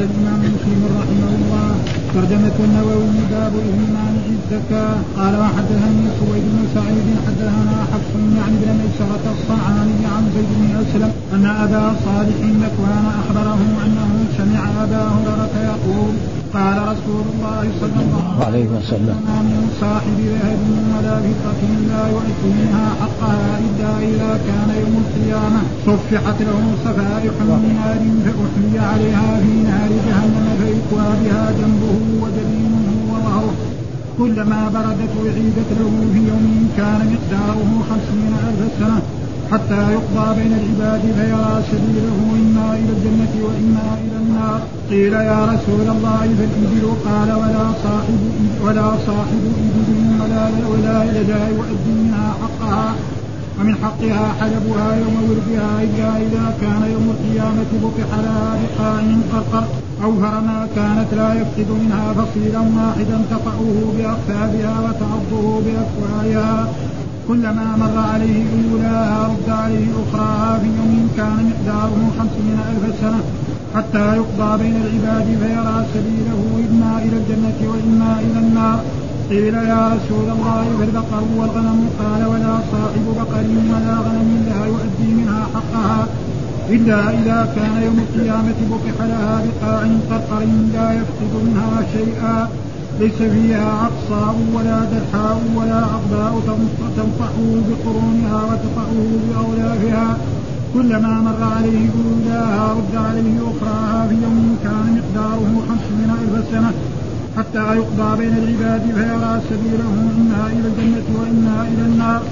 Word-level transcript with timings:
قال 0.00 0.08
الامام 0.08 0.40
مسلم 0.54 0.82
رحمه 1.00 1.30
الله 1.38 1.70
ترجمة 2.14 2.56
النووي 2.66 3.20
باب 3.30 3.52
الإيمان 3.64 4.14
الزكاة 4.34 4.96
قال 5.18 5.34
وحدثني 5.40 6.06
سويد 6.20 6.44
بن 6.52 6.62
سعيد 6.74 7.08
حدثنا 7.26 7.76
حفص 7.92 8.12
يعني 8.38 8.56
بن 8.62 8.70
ميسرة 8.80 9.24
الصنعاني 9.36 10.00
عن 10.14 10.24
زيد 10.34 10.50
بن 10.60 10.70
أسلم 10.82 11.12
أن 11.34 11.46
أبا 11.64 11.84
صالح 12.04 12.38
ذكوان 12.64 13.04
أخبره 13.20 13.60
أنه 13.84 14.10
سمع 14.38 14.62
أبا 14.84 15.02
هريرة 15.14 15.54
يقول 15.70 16.39
قال 16.54 16.78
رسول 16.92 17.24
الله 17.32 17.64
صلى 17.80 18.00
الله 18.04 18.44
عليه 18.46 18.66
وسلم 18.76 19.16
ما 19.28 19.38
من 19.50 19.62
صاحب 19.80 20.18
ذهب 20.32 20.62
ولا 20.92 21.16
فضة 21.26 21.62
لا 21.90 22.02
يؤتي 22.14 22.48
منها 22.58 22.88
حقها 23.00 23.50
إلا 23.66 23.90
إذا 24.10 24.30
كان 24.48 24.70
يوم 24.82 24.94
القيامة. 25.04 25.60
صفحت 25.86 26.38
له 26.48 26.62
صفائح 26.86 27.34
من 27.50 27.62
نار 27.78 28.02
فأحمي 28.24 28.78
عليها 28.90 29.28
في 29.42 29.54
نار 29.70 29.90
جهنم 30.06 30.46
فيكوى 30.60 31.08
بها 31.22 31.44
جنبه 31.58 31.96
وجبينه 32.22 32.86
وظهره. 33.12 33.54
كلما 34.18 34.60
بردت 34.74 35.14
أعيدت 35.26 35.70
له 35.80 35.92
في 36.12 36.20
يوم 36.30 36.68
كان 36.76 37.00
مقداره 37.12 37.70
خمسين 37.88 38.32
ألف 38.48 38.72
سنة. 38.78 39.00
حتى 39.52 39.80
يقضى 39.96 40.26
بين 40.40 40.52
العباد 40.60 41.00
فيرى 41.00 41.62
سبيله 41.70 42.18
إما 42.42 42.66
إلى 42.78 42.92
الجنة 42.96 43.34
وإما 43.46 43.86
إلى 44.04 44.16
النار. 44.22 44.60
قيل 44.90 45.12
يا 45.12 45.40
رسول 45.52 45.86
الله 45.94 46.20
فالإبل 46.38 46.84
قال 47.06 47.30
ولا 47.32 47.66
صاحب 47.84 48.20
ولا 48.64 48.88
صاحب 49.06 49.42
إبل 49.66 49.88
ولا 50.20 50.44
ولا 50.70 50.98
يدا 51.04 51.40
يؤدي 51.48 51.92
منها 52.02 52.28
حقها. 52.42 52.94
ومن 53.60 53.74
حقها 53.74 54.26
حلبها 54.40 54.88
يوم 55.02 55.16
ولدها 55.28 55.70
إلا 55.82 56.10
إذا 56.26 56.54
كان 56.60 56.82
يوم 56.94 57.06
القيامة 57.14 57.70
بطح 57.82 58.10
لها 58.24 58.48
بقاع 58.60 59.00
قرقر. 59.32 59.64
أو 60.04 60.12
فرما 60.12 60.66
كانت 60.76 61.10
لا 61.16 61.34
يفقد 61.34 61.68
منها 61.82 62.12
فصيلا 62.12 62.60
واحدا 62.60 63.18
تقعه 63.30 63.92
بأقفابها 63.96 64.74
وتعضه 64.84 65.60
بأكوائها 65.64 66.68
كلما 67.30 67.76
مر 67.82 67.98
عليه 68.12 68.44
أولاها 68.72 69.28
رد 69.32 69.50
عليه 69.62 69.86
أخراها 70.02 70.58
في 70.58 70.66
يوم 70.66 71.10
كان 71.16 71.36
مقداره 71.50 72.00
خمسين 72.18 72.56
ألف 72.70 72.84
سنة 73.00 73.20
حتى 73.74 74.04
يقضى 74.18 74.50
بين 74.62 74.76
العباد 74.84 75.26
فيرى 75.42 75.76
سبيله 75.94 76.40
إما 76.68 76.92
إلى 77.04 77.16
الجنة 77.20 77.58
وإما 77.70 78.12
إلى 78.24 78.38
النار. 78.44 78.80
قيل 79.30 79.54
يا 79.54 79.82
رسول 79.96 80.26
الله 80.36 80.64
فالبقر 80.78 81.24
والغنم 81.38 81.80
قال 82.00 82.22
ولا 82.32 82.54
صاحب 82.72 83.04
بقر 83.20 83.48
ولا 83.72 83.94
غنم 84.06 84.30
لا 84.50 84.60
يؤدي 84.72 85.08
منها 85.18 85.42
حقها 85.54 86.06
إلا 86.70 87.00
إذا 87.10 87.38
كان 87.56 87.82
يوم 87.86 87.98
القيامة 88.06 88.58
بقح 88.70 88.96
لها 89.10 89.42
بقاع 89.46 89.80
قرقر 90.10 90.46
لا 90.74 90.92
يفقد 90.98 91.32
منها 91.44 91.82
شيئا. 91.94 92.48
ليس 93.00 93.18
فيها 93.34 93.72
عقصاء 93.82 94.36
ولا 94.54 94.78
دحاء 94.94 95.40
ولا 95.56 95.76
عقباء 95.76 96.32
تنطحه 96.96 97.38
بقرونها 97.68 98.42
وتقعه 98.44 99.08
بأولافها 99.28 100.16
كلما 100.74 101.14
مر 101.20 101.42
عليه 101.56 101.88
أولاها 102.00 102.72
رد 102.72 102.94
عليه 103.06 103.36
أخراها 103.50 104.06
في 104.08 104.14
يوم 104.14 104.56
كان 104.64 104.86
مقداره 104.96 105.62
خمسين 105.68 106.10
ألف 106.20 106.44
سنة. 106.50 106.72
حتى 107.36 107.76
يقضى 107.76 108.16
بين 108.18 108.34
العباد 108.42 108.82
فيرى 108.96 109.40
سبيله 109.50 109.94
إما 110.18 110.46
إلى 110.52 110.68
الجنة 110.68 111.08
وإما 111.20 111.68
إلى 111.72 111.82
النار. 111.82 112.22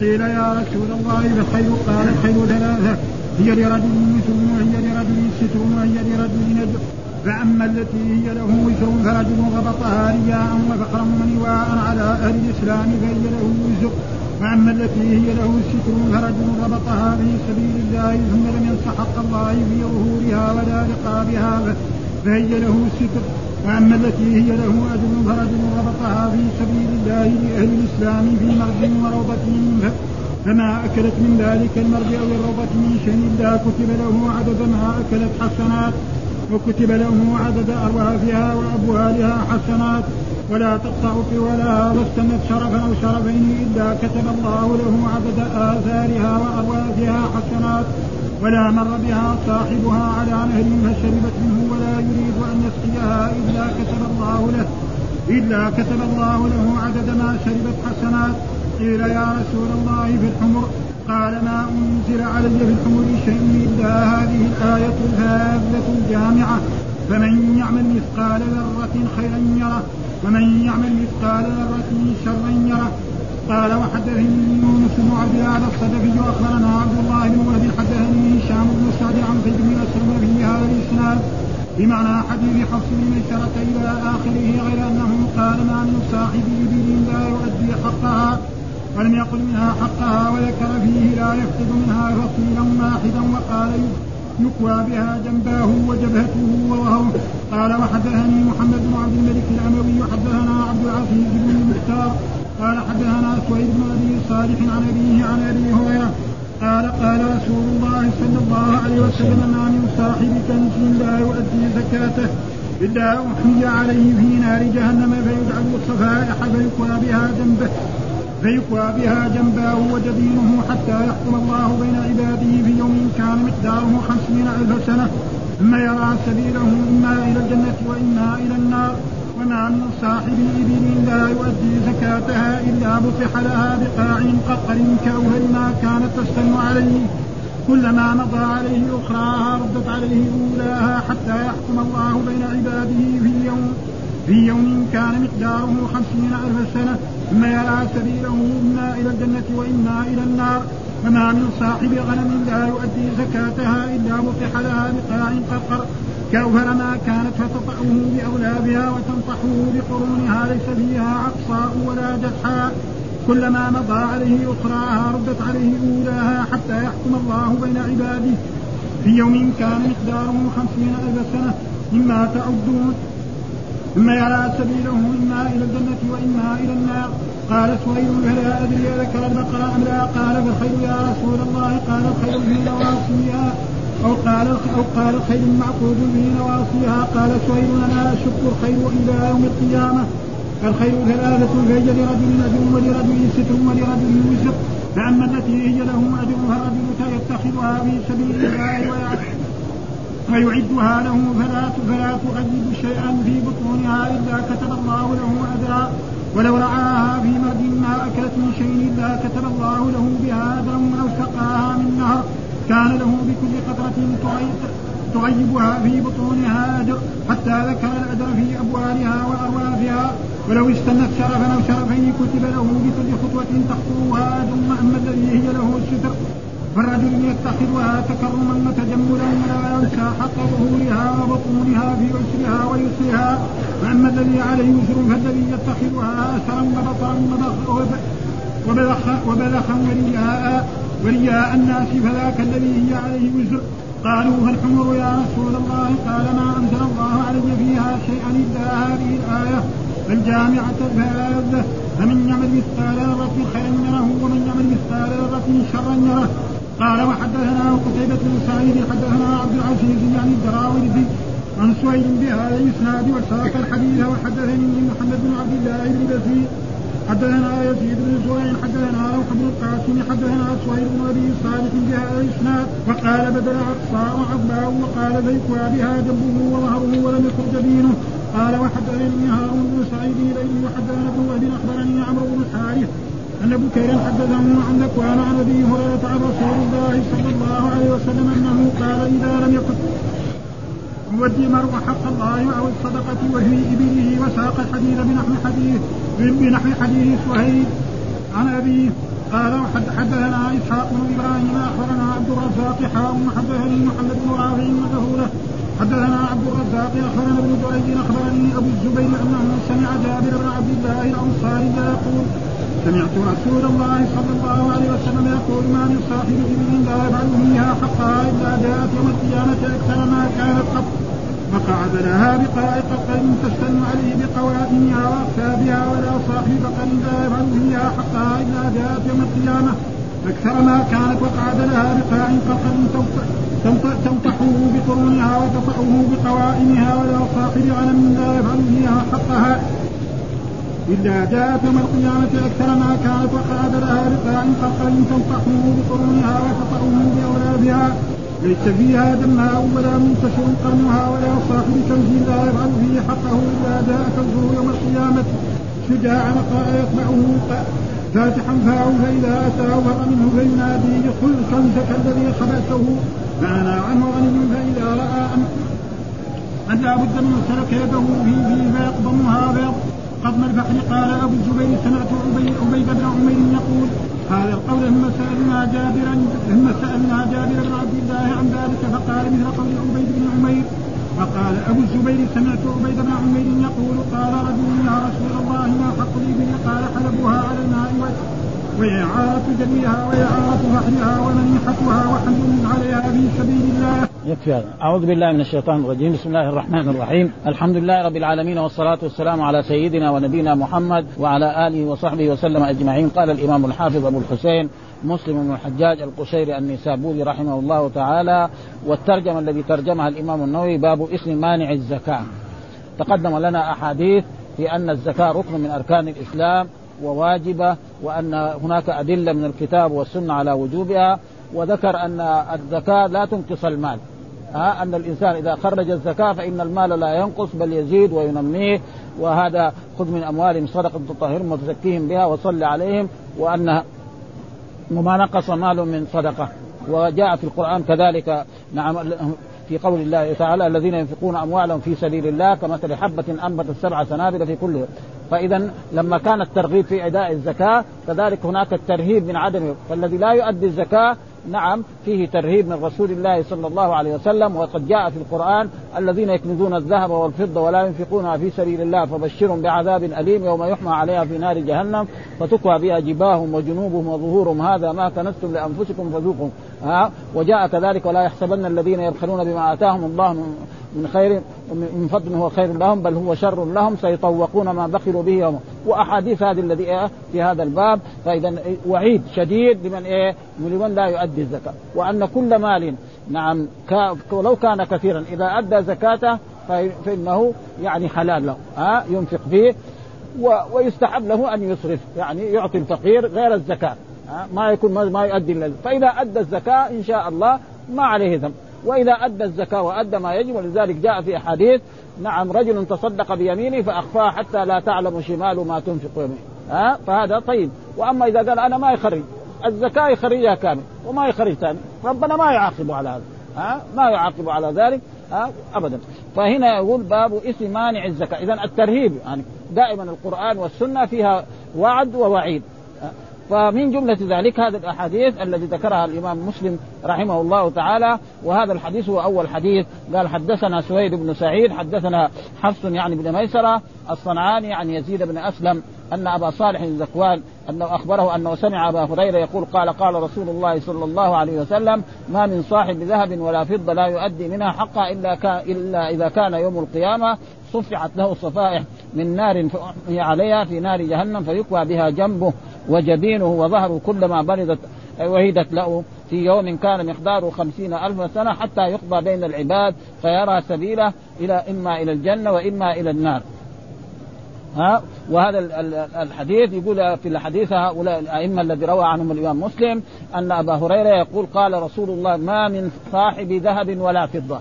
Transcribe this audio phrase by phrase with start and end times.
[0.00, 2.96] قيل يا رسول الله الخير قال الخير ثلاثة.
[3.38, 6.80] هي لرجل مثل وهي لرجل ستر وهي لرجل ندر
[7.28, 13.44] فأما التي هي له وزر فرجل غبطها رياء وفخرا ونواء على أهل الإسلام فهي له
[13.64, 13.92] وزر.
[14.40, 19.52] وأما التي هي له ستر فرجل ربطها في سبيل الله ثم لم ينص حق الله
[19.68, 21.74] في ظهورها ولا رقابها
[22.24, 23.24] فهي له ستر.
[23.66, 29.46] وأما التي هي له أجر فرجل ربطها في سبيل الله لأهل الإسلام في مرض وروضة
[30.44, 35.32] فما أكلت من ذلك المرض أو الروضة من شيء إلا كتب له عدد ما أكلت
[35.40, 35.94] حسنات.
[36.52, 40.04] وكتب له عدد أرواحها وأبوالها حسنات
[40.50, 47.86] ولا تقطع طولها واستنت شرفا أو شرفين إلا كتب الله له عدد آثارها وأرواحها حسنات
[48.42, 54.50] ولا مر بها صاحبها على نهر فشربت منه ولا يريد أن يسقيها إلا كتب الله
[54.56, 54.66] له
[55.28, 58.34] إلا كتب الله له عدد ما شربت حسنات.
[58.78, 60.68] قيل يا رسول الله في الحمر
[61.08, 66.58] قال ما أنزل علي في الحمر شيء إلا هذه الآية الهادة الجامعة.
[67.08, 69.82] فمن يعمل مثقال ذرة خيرا يره
[70.24, 71.90] ومن يعمل مثقال ذرة
[72.24, 72.90] شرا يره.
[73.48, 78.86] قال وحدثني يونس بن عبد الله الصدفي وأخبرنا عبد الله بن وهب حدثني هشام بن
[79.00, 81.18] سعد عن زيد بن أسلم في هذا الإسناد.
[81.78, 87.28] بمعنى حديث حفص بن ميسرة إلى آخره غير أنه قال ما من صاحب ابل لا
[87.28, 88.38] يؤدي حقها.
[88.98, 93.72] ولم يقل منها حقها وذكر فيه لا يفقد منها فصيلا واحدا وقال
[94.40, 97.12] يكوى بها جنباه وجبهته وظهره
[97.52, 102.10] قال وحدثني محمد بن عبد الملك الأموي وحدثنا عبد العزيز بن المختار.
[102.60, 106.10] قال حدثنا سويد بن أبي صالح عن أبيه عن أبي هريرة.
[106.60, 112.28] قال قال رسول الله صلى الله عليه وسلم ما من صاحب كنز لا يؤدي زكاته
[112.80, 117.68] إلا أحيي عليه في نار جهنم فيجعل الصفائح فيكوى بها جنبه.
[118.42, 124.86] فيكوى بها جنباه وجبينه حتى يحكم الله بين عباده في يوم كان مقداره خمسين ألف
[124.86, 125.08] سنة.
[125.58, 128.94] ثم يرى سبيله إما إلى الجنة وإما إلى النار.
[129.40, 136.10] وما من صاحب إبل لا يؤدي زكاتها إلا بطح لها بقاع قطر كأول ما كانت
[136.16, 137.06] تستن عليه.
[137.68, 143.72] كلما مضى عليه أخراها ردت عليه أولاها حتى يحكم الله بين عباده في يوم
[144.28, 146.98] في يوم كان مقداره خمسين ألف سنة
[147.30, 150.62] ثم يرى سبيله إما إلى الجنة وإما إلى النار.
[151.06, 155.84] وما من صاحب غنم لا يؤدي زكاتها إلا بطح لها بقاع قرقر.
[156.32, 162.72] كأوفر ما كانت فتطعه بأولادها وتنطحه بقرونها ليس فيها عقصاء ولا جحاء
[163.26, 168.34] كلما مضى عليه أخراها ردت عليه أولاها حتى يحكم الله بين عباده.
[169.04, 171.54] في يوم كان مقداره خمسين ألف سنة
[171.92, 172.94] مما تعدون
[173.94, 177.10] ثم يرى سبيله إما إلى الجنة وإما إلى النار.
[177.50, 181.70] قال سهيل فلا أدري ذكر البقرة أم لا؟ قال فالخير يا رسول الله.
[181.88, 183.54] قال الخير في نواصيها.
[184.04, 184.46] أو قال
[184.76, 187.00] أو قال خير معقود به نواصيها.
[187.14, 190.04] قال سهيل أنا أشك الخير إلى يوم القيامة.
[190.64, 194.54] الخير ثلاثة فهي لرجل أجر ولرجل ستر ولرجل وزر
[194.96, 199.37] فأما التي هي له أجرها الرجل يتخذها في سبيل الله
[200.32, 205.82] ويعدها له فلا فلا تؤيد شيئا في بطونها إلا كتب الله له أجرا.
[206.36, 211.08] ولو رعاها في مرد ما أكلت من شيء إلا كتب الله له بها أجرا ولو
[211.20, 212.22] سقاها من نهر.
[212.68, 213.98] كان له بكل قطرة
[215.14, 216.98] تغيبها في بطونها أجر
[217.30, 220.12] حتى ذكر الأجر في أبوالها وأروافها
[220.48, 225.78] ولو استنت شرفا أو شرفين كتب له بكل خطوة تخطوها ثم أما الذي هي له
[225.78, 226.14] الستر.
[226.76, 233.38] فالرجل يتخذها تكرما وتجملا ولا ينسى حق ظهورها وبطونها في عسرها ويسرها.
[233.82, 237.14] وأما الذي عليه يسر فالذي يتخذها أثرا وبطرا
[238.68, 240.68] وبذخا وبذخا ورياء
[241.04, 243.60] ورياء الناس فذاك الذي هي عليه وزر
[244.04, 249.64] قالوا فالحمر يا رسول الله؟ قال ما أنزل الله علي فيها شيئا إلا هذه الآية
[250.10, 251.64] الجامعة الفاذه
[251.98, 256.28] فمن يعمل مثقال ذرة خيرا يره ومن يعمل مثقال ذرة شرا يره.
[256.80, 261.04] قال وحدثنا قتيبة بن سعيد حدثنا عبد العزيز يعني الدراوردي
[261.60, 266.48] عن سويد بهذا الإسناد وساق الحديث وحدثني محمد بن عبد الله بن بزيد
[267.08, 272.66] حدثنا يزيد بن زهير حدثنا روح بن القاسم حدثنا سهيل بن أبي صالح بهذا الإسناد.
[272.88, 277.94] وقال بدل عطاء وعباء وقال ذيكها بها جنبه وظهره ولم يكن جبينه.
[278.36, 282.88] قال وحدثني هارون بن سعيد اليه وحدثنا ابن وهب أخبرني عمرو بن الحارث
[283.44, 284.36] أن بكيرا حدثه
[284.68, 289.46] عن ذكوان عن أبي هريرة عن رسول الله صلى الله عليه وسلم أنه قال إذا
[289.46, 289.74] لم يكن
[291.18, 295.80] يؤدي المرء حق الله أو الصدقة وفي إبله وساق الحديث بنحو حديث
[296.18, 297.64] بنحو حديث سهيل
[298.36, 298.90] عن ابيه
[299.32, 299.60] قال
[299.98, 305.28] حدثنا إسحاق بن إبراهيم أخبرنا عبد الرزاق حاء حدثني محمد بن رافع مدهولة
[305.80, 311.02] حدثنا عبد الرزاق أخبرنا ابن جريج أخبرني أبو الزبير أنه سمع جابر بن عبد الله
[311.12, 312.24] الأنصاري يقول
[312.84, 317.68] سمعت رسول الله صلى الله عليه وسلم يقول ما من صاحب ابن لا يفعل فيها
[317.80, 320.88] حقها الا جاءت يوم القيامة أكثر ما كانت قط.
[321.52, 328.34] فقعد لها بقاع قطر تستن عليه بقوائمها واقتابها ولا صاحب بقر لا يفعل فيها حقها
[328.42, 329.72] الا جاءت يوم القيامة.
[330.26, 332.74] أكثر ما كانت وقعد لها بقاع قطر
[334.04, 339.60] تنطحه بقرونها وتطأه بقوائمها ولا صاحب غنم لا يفعل فيها حقها.
[340.88, 347.96] إلا جاءت يوم القيامة أكثر ما كانت وقعد لها لقاء قرقر تنطحه بقرونها وتطأه بأولادها.
[348.42, 353.38] ليس فيها دماء ولا منتشر قرنها ولا صاحب كنز لا يفعل فيه حقه.
[353.52, 355.24] إلا جاء كنزه يوم القيامة
[355.88, 357.18] شجاعا قال يتبعه
[358.14, 362.84] فاتحا فاعوا فإذا أتاه فر منه فينادي خذ كنزك الذي خبأته
[363.40, 365.24] فأنا عنه غني فإذا رأى
[366.70, 372.10] أن لا بد من سلك يده فيه فيقضمها فيقضم قبل البحر قال أبو الزبير سمعت
[372.60, 373.88] عبيد بن عمير يقول
[374.30, 376.14] هذا القول ثم سألنا جابرا
[376.48, 380.64] ثم سألنا جابر بن عبد الله عن ذلك فقال مثل قول عبيد بن عمير
[381.18, 386.14] فقال أبو الزبير سمعت عبيد بن عمير يقول قال رجل يا رسول الله ما حق
[386.14, 388.12] به قال حلبها على الماء
[388.78, 394.08] وإعارة جليها وإعارة فحلها ومنيحتها وحمل عليها في سبيل الله.
[394.26, 398.58] يكفي هذا، أعوذ بالله من الشيطان الرجيم، بسم الله الرحمن الرحيم، الحمد لله رب العالمين
[398.58, 404.18] والصلاة والسلام على سيدنا ونبينا محمد وعلى آله وصحبه وسلم أجمعين، قال الإمام الحافظ أبو
[404.18, 404.68] الحسين
[405.04, 408.48] مسلم بن الحجاج القشيري النسابوري رحمه الله تعالى
[408.86, 412.22] والترجمة الذي ترجمها الإمام النووي باب اسم مانع الزكاة.
[412.98, 414.24] تقدم لنا أحاديث
[414.56, 416.68] في أن الزكاة ركن من أركان الإسلام
[417.02, 421.18] وواجبة وأن هناك أدلة من الكتاب والسنة على وجوبها
[421.54, 422.20] وذكر أن
[422.54, 423.98] الزكاة لا تنقص المال
[424.54, 428.80] ها أن الإنسان إذا خرج الزكاة فإن المال لا ينقص بل يزيد وينميه
[429.20, 433.82] وهذا خذ من أموالهم صدقة تطهرهم وتزكيهم بها وصل عليهم وأن
[434.90, 436.48] وما نقص مال من صدقة.
[436.88, 438.96] وجاء في القرآن كذلك نعم
[439.68, 444.46] في قول الله تعالى الذين ينفقون أموالهم في سبيل الله كمثل حبة أنبتت سبع سنابل
[444.46, 444.84] في كل
[445.30, 450.66] فاذا لما كان الترغيب في أداء الزكاة كذلك هناك الترهيب من عدم فالذي لا يؤدي
[450.66, 451.16] الزكاة
[451.50, 456.30] نعم فيه ترهيب من رسول الله صلى الله عليه وسلم وقد جاء في القرآن الذين
[456.30, 461.38] يكنزون الذهب والفضة ولا ينفقونها في سبيل الله فبشرهم بعذاب أليم يوم يحمى عليها في
[461.38, 462.06] نار جهنم
[462.40, 464.62] فتكوى بها جباههم وجنوبهم وظهورهم.
[464.62, 466.50] هذا ما كنزتم لأنفسكم فذوقوا.
[466.84, 470.32] ها؟ وجاء كذلك ولا يحسبن الذين يبخلون بما آتاهم الله
[470.96, 471.40] من خير
[471.72, 475.60] من فضل هو خير لهم بل هو شر لهم سيطوقون ما بخلوا به يوم.
[475.86, 478.00] وأحاديث هذه الذي إيه؟ في هذا الباب.
[478.24, 478.54] فإذا
[478.88, 481.72] وعيد شديد لمن إيه؟ لمن لا يؤدي الزكاة.
[481.94, 482.94] وأن كل مال
[483.30, 483.66] نعم
[484.32, 486.38] ولو كان كثيرا إذا أدى زكاته
[487.04, 489.74] فإنه يعني حلال له ها؟ ينفق فيه.
[490.72, 493.96] ويستحب له أن يصرف يعني يعطي الفقير غير الزكاة.
[494.54, 497.58] ما يكون ما يؤدي إلا فإذا أدى الزكاة إن شاء الله
[497.92, 498.54] ما عليه ذنب.
[498.84, 501.80] وإذا أدى الزكاة وأدى ما يجب ولذلك جاء في أحاديث
[502.22, 506.38] نعم رجل تصدق بيمينه فاخفاها حتى لا تعلم شماله ما تنفق يمينه.
[506.70, 507.70] ها فهذا طيب.
[507.96, 509.22] وأما إذا قال أنا ما يخرج
[509.66, 511.78] الزكاة يخرجها كامل وما يخرج ثاني.
[512.04, 513.22] ربنا ما يعاقبه على هذا.
[513.56, 515.00] ها ما يعاقبه على ذلك
[515.32, 515.98] ها ابدا.
[516.36, 518.38] فهنا يقول باب اسم مانع الزكاة.
[518.38, 521.44] اذا الترهيب يعني دائما القرآن والسنة فيها
[521.76, 522.62] وعد ووعيد.
[523.50, 529.20] فمن جملة ذلك هذه الأحاديث التي ذكرها الإمام مسلم رحمه الله تعالى وهذا الحديث هو
[529.20, 529.86] أول حديث.
[530.14, 532.30] قال حدثنا سويد بن سعيد حدثنا
[532.62, 538.34] حفص يعني بن ميسرة الصنعاني عن يزيد بن أسلم أن أبا صالح الزكوان أنه أخبره
[538.36, 542.62] أنه سمع أبا هريرة يقول قال قال رسول الله صلى الله عليه وسلم ما من
[542.62, 547.38] صاحب ذهب ولا فضة لا يؤدي منها حقا إلا, إلا إذا كان يوم القيامة
[547.72, 548.82] صفعت له صفائح
[549.14, 549.68] من نار
[550.08, 552.52] هي عليها في نار جهنم فيكوى بها جنبه
[552.88, 554.78] وجبينه وظهره كلما بردت
[555.20, 556.04] وهدت له.
[556.30, 562.02] في يوم كان مقداره خمسين ألف سنة حتى يقضى بين العباد فيرى سبيله إلى إما
[562.02, 563.42] إلى الجنة وإما إلى النار.
[564.76, 565.58] ها؟ وهذا
[566.22, 570.02] الحديث يقول في الحديث هؤلاء الأئمة الذي روى عنهم الإمام مسلم
[570.34, 574.60] أن أبا هريرة يقول قال رسول الله ما من صاحب ذهب ولا فضة.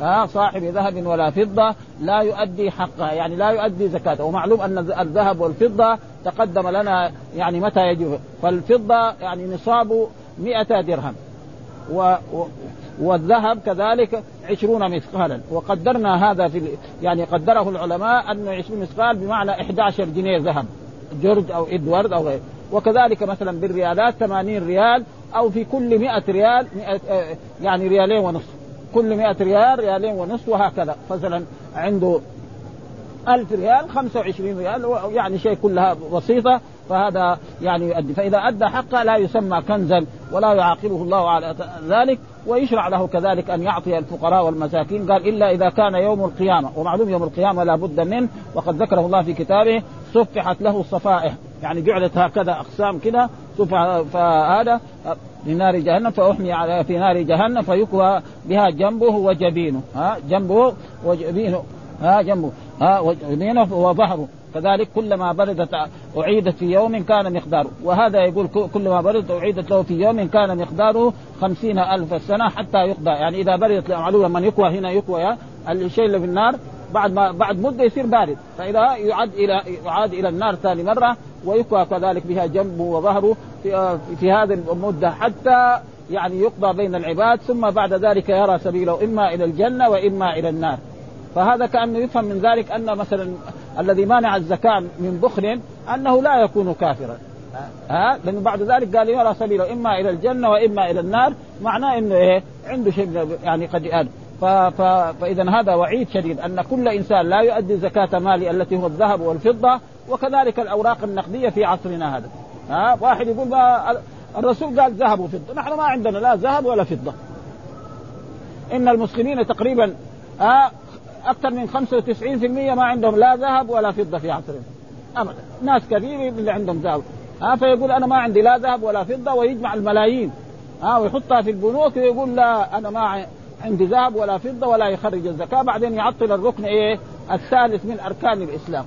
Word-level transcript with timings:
ها 0.00 0.26
صاحب 0.26 0.64
ذهب 0.64 1.06
ولا 1.06 1.30
فضة 1.30 1.74
لا 2.00 2.20
يؤدي 2.20 2.70
حقها 2.70 3.12
يعني 3.12 3.36
لا 3.36 3.50
يؤدي 3.50 3.88
زكاته. 3.88 4.24
ومعلوم 4.24 4.60
أن 4.60 4.78
الذهب 4.78 5.40
والفضة 5.40 5.98
تقدم 6.24 6.68
لنا 6.68 7.12
يعني 7.36 7.60
متى 7.60 7.80
يجب 7.80 8.18
فالفضة 8.42 9.12
يعني 9.20 9.54
نصاب 9.54 10.06
مئة 10.38 10.80
درهم. 10.80 11.14
و 11.92 12.14
والذهب 13.00 13.58
كذلك 13.66 14.22
عشرون 14.50 14.96
مثقالا. 14.96 15.40
وقدرنا 15.50 16.30
هذا 16.30 16.48
في 16.48 16.62
يعني 17.02 17.24
قدره 17.24 17.68
العلماء 17.68 18.32
أنه 18.32 18.50
عشرون 18.50 18.80
مثقال 18.80 19.16
بمعنى 19.16 19.50
11 19.50 20.04
جنيه 20.04 20.38
ذهب. 20.38 20.66
جرج 21.22 21.50
أو 21.50 21.66
إدوارد 21.70 22.12
أو 22.12 22.28
غيره 22.28 22.40
وكذلك 22.72 23.22
مثلا 23.22 23.60
بالريالات 23.60 24.14
80 24.14 24.66
ريال 24.66 25.04
أو 25.36 25.50
في 25.50 25.64
كل 25.64 25.98
100 25.98 26.22
ريال 26.28 26.66
100 26.76 27.00
يعني 27.62 27.88
ريالين 27.88 28.18
ونصف. 28.18 28.57
كل 28.94 29.16
100 29.16 29.36
ريال 29.40 29.78
ريالين 29.78 30.14
ونصف 30.14 30.48
وهكذا. 30.48 30.96
مثلا 31.10 31.44
عنده 31.76 32.20
ألف 33.28 33.52
ريال 33.52 33.90
25 33.90 34.58
ريال 34.58 34.86
يعني 35.12 35.38
شيء 35.38 35.54
كلها 35.54 35.96
بسيطة. 36.12 36.60
فهذا 36.88 37.38
يعني 37.62 37.88
يؤدي. 37.88 38.14
فإذا 38.14 38.38
أدى 38.38 38.66
حقه 38.66 39.02
لا 39.02 39.16
يسمى 39.16 39.62
كنزا 39.68 40.06
ولا 40.32 40.54
يعاقبه 40.54 41.02
الله 41.02 41.30
على 41.30 41.54
ذلك 41.88 42.18
ويشرع 42.46 42.88
له 42.88 43.06
كذلك 43.06 43.50
أن 43.50 43.62
يعطي 43.62 43.98
الفقراء 43.98 44.44
والمساكين. 44.44 45.12
قال 45.12 45.28
إلا 45.28 45.50
إذا 45.50 45.68
كان 45.68 45.94
يوم 45.94 46.24
القيامة 46.24 46.70
ومعلوم 46.76 47.08
يوم 47.08 47.22
القيامة 47.22 47.64
لا 47.64 47.76
بد 47.76 48.00
منه. 48.00 48.28
وقد 48.54 48.82
ذكره 48.82 49.00
الله 49.00 49.22
في 49.22 49.32
كتابه 49.32 49.82
صفحت 50.14 50.62
له 50.62 50.80
الصفائح 50.80 51.34
يعني 51.62 51.82
جعلت 51.82 52.18
هكذا 52.18 52.52
أقسام 52.52 52.98
كده 52.98 53.28
فهذا 54.12 54.80
لنار 55.48 55.76
جهنم 55.76 56.10
فأحمي 56.10 56.52
على 56.52 56.84
في 56.84 56.98
نار 56.98 57.22
جهنم 57.22 57.62
فيكوى 57.62 58.20
بها 58.44 58.70
جنبه 58.70 59.16
وجبينه. 59.16 59.82
ها 59.94 60.16
جنبه 60.30 60.72
وجبينه. 61.04 61.62
ها 62.02 62.22
جنبه. 62.22 62.50
ها 62.80 63.00
وجبينه 63.00 63.74
وظهره 63.74 64.28
كذلك 64.54 64.88
كلما 64.94 65.32
بردت 65.32 65.74
أعيدت 66.18 66.56
في 66.56 66.64
يوم 66.64 67.02
كان 67.02 67.32
مقداره. 67.32 67.70
وهذا 67.84 68.18
يقول 68.24 68.48
كلما 68.74 69.00
بردت 69.00 69.30
أعيدت 69.30 69.70
له 69.70 69.82
في 69.82 69.94
يوم 69.94 70.28
كان 70.28 70.58
مقداره 70.58 71.12
خمسين 71.40 71.78
ألف 71.78 72.22
سنة 72.22 72.48
حتى 72.48 72.78
يقضى. 72.78 73.10
يعني 73.10 73.40
إذا 73.40 73.56
بردت 73.56 73.90
معلومة 73.90 74.28
من 74.28 74.44
يكوى 74.44 74.68
هنا 74.78 74.90
يكوى 74.90 75.36
الشيء 75.70 76.04
اللي 76.04 76.18
في 76.18 76.24
النار 76.24 76.54
بعد 76.94 77.12
ما 77.12 77.32
بعد 77.32 77.60
مدة 77.60 77.84
يصير 77.84 78.06
بارد. 78.06 78.36
فإذا 78.58 78.96
يعاد 78.96 79.34
إلى 79.34 79.62
يعاد 79.84 80.12
إلى 80.12 80.28
النار 80.28 80.54
ثاني 80.54 80.82
مرة 80.82 81.16
ويكوى 81.44 81.84
كذلك 81.84 82.26
بها 82.26 82.46
جنبه 82.46 82.84
وظهره 82.84 83.36
في, 83.62 83.98
في 84.20 84.32
هذه 84.32 84.54
المدة 84.54 85.10
حتى 85.10 85.78
يعني 86.10 86.40
يقضى 86.40 86.76
بين 86.76 86.94
العباد 86.94 87.40
ثم 87.40 87.70
بعد 87.70 87.92
ذلك 87.92 88.28
يرى 88.28 88.58
سبيله 88.58 89.04
إما 89.04 89.34
إلى 89.34 89.44
الجنة 89.44 89.88
وإما 89.88 90.38
إلى 90.38 90.48
النار. 90.48 90.78
فهذا 91.34 91.66
كأنه 91.66 91.98
يفهم 91.98 92.24
من 92.24 92.38
ذلك 92.38 92.72
أن 92.72 92.84
مثلا 92.84 93.32
الذي 93.78 94.04
مانع 94.04 94.36
الزكاة 94.36 94.80
من 94.80 95.18
بخل 95.22 95.60
أنه 95.94 96.22
لا 96.22 96.36
يكون 96.42 96.74
كافرا. 96.80 97.18
ها؟ 97.90 98.18
لأنه 98.24 98.40
بعد 98.40 98.62
ذلك 98.62 98.96
قال 98.96 99.08
يرى 99.08 99.34
سبيله 99.34 99.72
إما 99.72 100.00
إلى 100.00 100.10
الجنة 100.10 100.50
وإما 100.50 100.90
إلى 100.90 101.00
النار 101.00 101.32
معناه 101.62 101.98
إنه 101.98 102.14
إيه؟ 102.14 102.42
عنده 102.66 102.90
شيء 102.90 103.38
يعني 103.44 103.66
قد 103.66 103.84
يقال. 103.84 104.08
فاذا 104.40 105.50
هذا 105.50 105.74
وعيد 105.74 106.08
شديد 106.08 106.40
أن 106.40 106.62
كل 106.70 106.88
إنسان 106.88 107.26
لا 107.26 107.40
يؤدي 107.40 107.76
زكاه 107.76 108.18
ماله 108.18 108.50
التي 108.50 108.76
هو 108.76 108.86
الذهب 108.86 109.20
والفضة 109.20 109.80
وكذلك 110.08 110.60
الأوراق 110.60 110.98
النقدية 111.04 111.48
في 111.48 111.64
عصرنا 111.64 112.16
هذا. 112.16 112.28
ها 112.68 112.98
واحد 113.00 113.26
يقول 113.26 113.48
ما 113.48 113.96
الرسول 114.38 114.80
قال 114.80 114.92
ذهب 114.92 115.20
وفضة. 115.20 115.54
نحن 115.54 115.72
ما 115.72 115.82
عندنا 115.82 116.18
لا 116.18 116.34
ذهب 116.34 116.64
ولا 116.66 116.84
فضة. 116.84 117.12
إن 118.72 118.88
المسلمين 118.88 119.46
تقريبا 119.46 119.94
ها 120.40 120.70
أكثر 121.26 121.50
من 121.50 121.68
95% 121.68 122.74
ما 122.74 122.84
عندهم 122.84 123.16
لا 123.16 123.36
ذهب 123.36 123.70
ولا 123.70 123.92
فضة 123.92 124.18
في 124.18 124.30
عصرنا 124.30 124.62
ابدا. 125.16 125.38
ناس 125.62 125.82
كثير 125.90 126.28
اللي 126.28 126.50
عندهم 126.50 126.78
ذهب. 126.78 127.02
ها 127.42 127.56
فيقول 127.56 127.92
أنا 127.92 128.06
ما 128.06 128.16
عندي 128.16 128.42
لا 128.42 128.58
ذهب 128.58 128.82
ولا 128.82 129.04
فضة 129.04 129.34
ويجمع 129.34 129.74
الملايين. 129.74 130.30
ها 130.82 130.98
ويحطها 130.98 131.42
في 131.42 131.50
البنوك 131.50 131.96
ويقول 131.96 132.36
لا 132.36 132.78
أنا 132.78 132.90
ما 132.90 133.26
عندي 133.64 133.84
ذهب 133.84 134.16
ولا 134.16 134.38
فضة 134.38 134.66
ولا 134.66 134.88
يخرج 134.88 135.26
الزكاة. 135.26 135.62
بعدين 135.62 135.94
يعطل 135.94 136.32
الركن 136.32 136.64
إيه؟ 136.64 136.98
الثالث 137.32 137.84
من 137.84 138.00
أركان 138.00 138.42
الإسلام. 138.42 138.84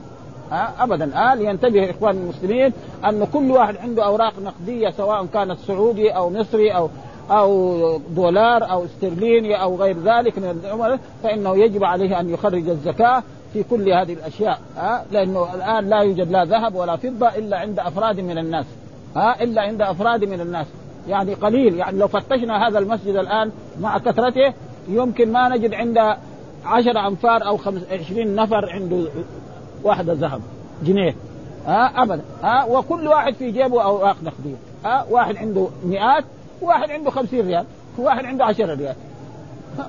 ابدا. 0.52 1.32
آه 1.32 1.36
لينتبه 1.36 1.90
إخوان 1.90 2.16
المسلمين 2.18 2.74
أن 3.06 3.28
كل 3.34 3.52
واحد 3.52 3.78
عنده 3.78 4.06
أوراق 4.06 4.34
نقدية 4.44 4.90
سواء 4.90 5.26
كانت 5.26 5.60
سعودي 5.60 6.10
أو 6.10 6.30
مصري 6.30 6.72
أو 6.72 6.90
أو 7.32 7.98
دولار 8.16 8.72
أو 8.72 8.86
استرليني 8.86 9.62
أو 9.62 9.76
غير 9.76 9.98
ذلك 10.00 10.38
من 10.38 10.62
العملاء 10.66 11.00
فإنه 11.24 11.58
يجب 11.58 11.84
عليه 11.84 12.20
أن 12.20 12.30
يخرج 12.30 12.70
الزكاة 12.70 13.24
في 13.54 13.64
كل 13.64 13.90
هذه 13.90 14.14
الأشياء 14.14 14.60
ها 14.78 15.06
لأنه 15.12 15.56
الآن 15.56 15.90
لا 15.90 16.00
يوجد 16.00 16.32
لا 16.32 16.46
ذهب 16.46 16.76
ولا 16.76 16.96
فضة 16.96 17.28
إلا 17.28 17.58
عند 17.58 17.80
أفراد 17.80 18.20
من 18.20 18.38
الناس 18.38 18.66
ها 19.16 19.44
إلا 19.44 19.62
عند 19.62 19.82
أفراد 19.82 20.26
من 20.26 20.42
الناس. 20.42 20.68
يعني 21.08 21.34
قليل 21.34 21.76
يعني 21.76 21.98
لو 21.98 22.08
فتشنا 22.08 22.68
هذا 22.68 22.80
المسجد 22.80 23.16
الآن 23.16 23.52
مع 23.80 23.98
كثرته 23.98 24.54
يمكن 24.88 25.32
ما 25.32 25.50
نجد 25.50 25.74
عند 25.74 25.98
عشر 26.66 27.08
أنفار 27.08 27.48
أو 27.48 27.58
خمس 27.58 27.82
عشرين 27.92 28.36
نفر 28.36 28.70
عنده 28.70 29.08
واحدة 29.84 30.14
ذهب 30.14 30.42
جنيه. 30.84 31.16
ها 31.66 32.04
ابدا. 32.04 32.22
ها 32.44 32.66
وكل 32.66 33.08
واحد 33.08 33.34
في 33.34 33.52
جيبه 33.52 33.84
اوراق 33.84 34.16
نقديه 34.24 34.56
ها 34.86 35.06
واحد 35.10 35.38
عنده 35.38 35.68
مئات 35.86 36.24
وواحد 36.62 36.92
عنده 36.92 37.12
خمسين 37.12 37.48
ريال 37.48 37.66
وواحد 38.00 38.26
عنده 38.26 38.46
عشرة 38.46 38.74
ريال. 38.74 38.96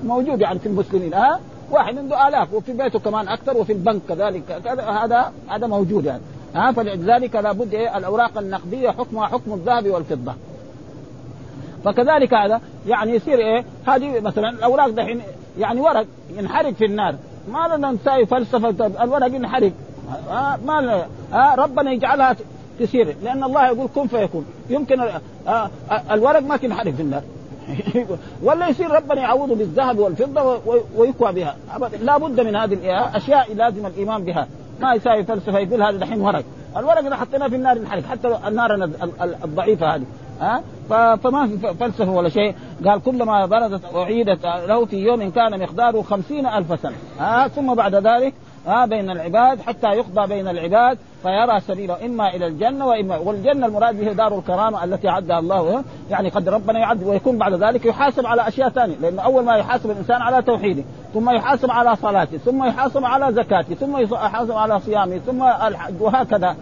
موجود 0.03 0.41
يعني 0.41 0.59
في 0.59 0.65
المسلمين. 0.65 1.13
ها 1.13 1.39
واحد 1.71 1.97
عنده 1.97 2.27
آلاف 2.27 2.53
وفي 2.53 2.73
بيته 2.73 2.99
كمان 2.99 3.27
أكثر 3.27 3.57
وفي 3.57 3.73
البنك 3.73 4.01
كذلك. 4.09 4.51
هذا 4.87 5.31
هذا 5.49 5.67
موجود 5.67 6.05
يعني. 6.05 6.21
ها 6.55 6.71
فلذلك 6.71 7.35
لابد 7.35 7.73
إيه 7.73 7.97
الأوراق 7.97 8.37
النقدية 8.37 8.89
حكمها 8.89 9.27
حكم 9.27 9.53
الذهب 9.53 9.87
والفضة. 9.87 10.33
فكذلك 11.85 12.33
هذا 12.33 12.61
يعني 12.87 13.11
يصير 13.11 13.37
إيه 13.37 13.65
هذه 13.87 14.19
مثلا 14.19 14.49
الأوراق 14.49 14.89
دحين 14.89 15.21
يعني 15.59 15.81
ورق 15.81 16.05
ينحرق 16.37 16.73
في 16.73 16.85
النار. 16.85 17.15
ما 17.47 17.75
لنا 17.75 17.91
نساوي 17.91 18.25
فلسفة 18.25 19.03
الورق 19.03 19.35
ينحرق. 19.35 19.71
آه 20.29 20.59
ما 20.65 21.05
آه 21.33 21.55
ربنا 21.55 21.91
يجعلها 21.91 22.35
تسير 22.79 23.15
لأن 23.23 23.43
الله 23.43 23.67
يقول 23.67 23.89
كن 23.95 24.07
فيكون. 24.07 24.45
يمكن 24.69 25.01
آه 25.47 25.69
الورق 26.11 26.39
ما 26.39 26.57
تنحرق 26.57 26.91
في 26.91 27.01
النار. 27.01 27.21
ولا 28.43 28.67
يصير 28.67 28.91
ربنا 28.91 29.21
يعوضه 29.21 29.55
بالذهب 29.55 29.99
والفضة 29.99 30.59
ويكوى 30.95 31.31
بها. 31.31 31.55
لا 32.01 32.17
بد 32.17 32.39
من 32.39 32.55
هذه 32.55 32.73
الاشياء 32.73 33.53
لازم 33.53 33.85
الإيمان 33.85 34.23
بها. 34.23 34.47
ما 34.81 34.93
يساوي 34.93 35.23
فلسفة 35.23 35.59
يقول 35.59 35.83
هذا 35.83 35.97
دحين 35.97 36.21
ورق. 36.21 36.43
الورق 36.77 36.97
إذا 36.97 37.15
حطيناه 37.15 37.47
في 37.47 37.55
النار 37.55 37.77
ينحرق. 37.77 38.03
حتى 38.03 38.37
النار 38.47 38.73
الضعيفة 39.43 39.95
هذه. 39.95 40.03
ها؟ 40.41 40.63
فما 41.15 41.47
في 41.47 41.73
فلسفة 41.73 42.11
ولا 42.11 42.29
شيء. 42.29 42.55
قال 42.85 43.01
كلما 43.03 43.45
بردت 43.45 43.95
أعيدت 43.95 44.45
له 44.45 44.85
في 44.85 44.97
يوم 44.97 45.29
كان 45.29 45.59
مقداره 45.59 46.01
خمسين 46.01 46.45
ألف 46.45 46.79
سنة. 46.79 46.95
ها؟ 47.19 47.47
ثم 47.47 47.73
بعد 47.73 47.95
ذلك 47.95 48.33
ها 48.67 48.85
بين 48.85 49.09
العباد 49.09 49.61
حتى 49.61 49.87
يقضى 49.87 50.27
بين 50.27 50.47
العباد 50.47 50.97
فيرى 51.23 51.59
سبيله 51.59 52.05
إما 52.05 52.35
إلى 52.35 52.47
الجنة 52.47 52.87
وإما 52.87 53.17
والجنة 53.17 53.65
المراد 53.65 53.99
به 53.99 54.11
دار 54.11 54.37
الكرامة 54.37 54.83
التي 54.83 55.07
عدها 55.07 55.39
الله 55.39 55.83
يعني 56.09 56.29
قد 56.29 56.49
ربنا 56.49 56.79
يعد 56.79 57.03
ويكون 57.03 57.37
بعد 57.37 57.53
ذلك 57.53 57.85
يحاسب 57.85 58.25
على 58.25 58.47
أشياء 58.47 58.69
ثانية 58.69 58.95
لأن 58.95 59.19
أول 59.19 59.43
ما 59.43 59.55
يحاسب 59.55 59.91
الإنسان 59.91 60.21
على 60.21 60.41
توحيده 60.41 60.83
ثم 61.13 61.29
يحاسب 61.29 61.71
على 61.71 61.95
صلاته 61.95 62.37
ثم 62.37 62.63
يحاسب 62.63 63.05
على 63.05 63.33
زكاته 63.33 63.75
ثم 63.75 63.97
يحاسب 63.97 64.51
على 64.51 64.79
صيامه 64.79 65.17
ثم 65.17 65.43
الحج 65.43 66.01
وهكذا 66.01 66.55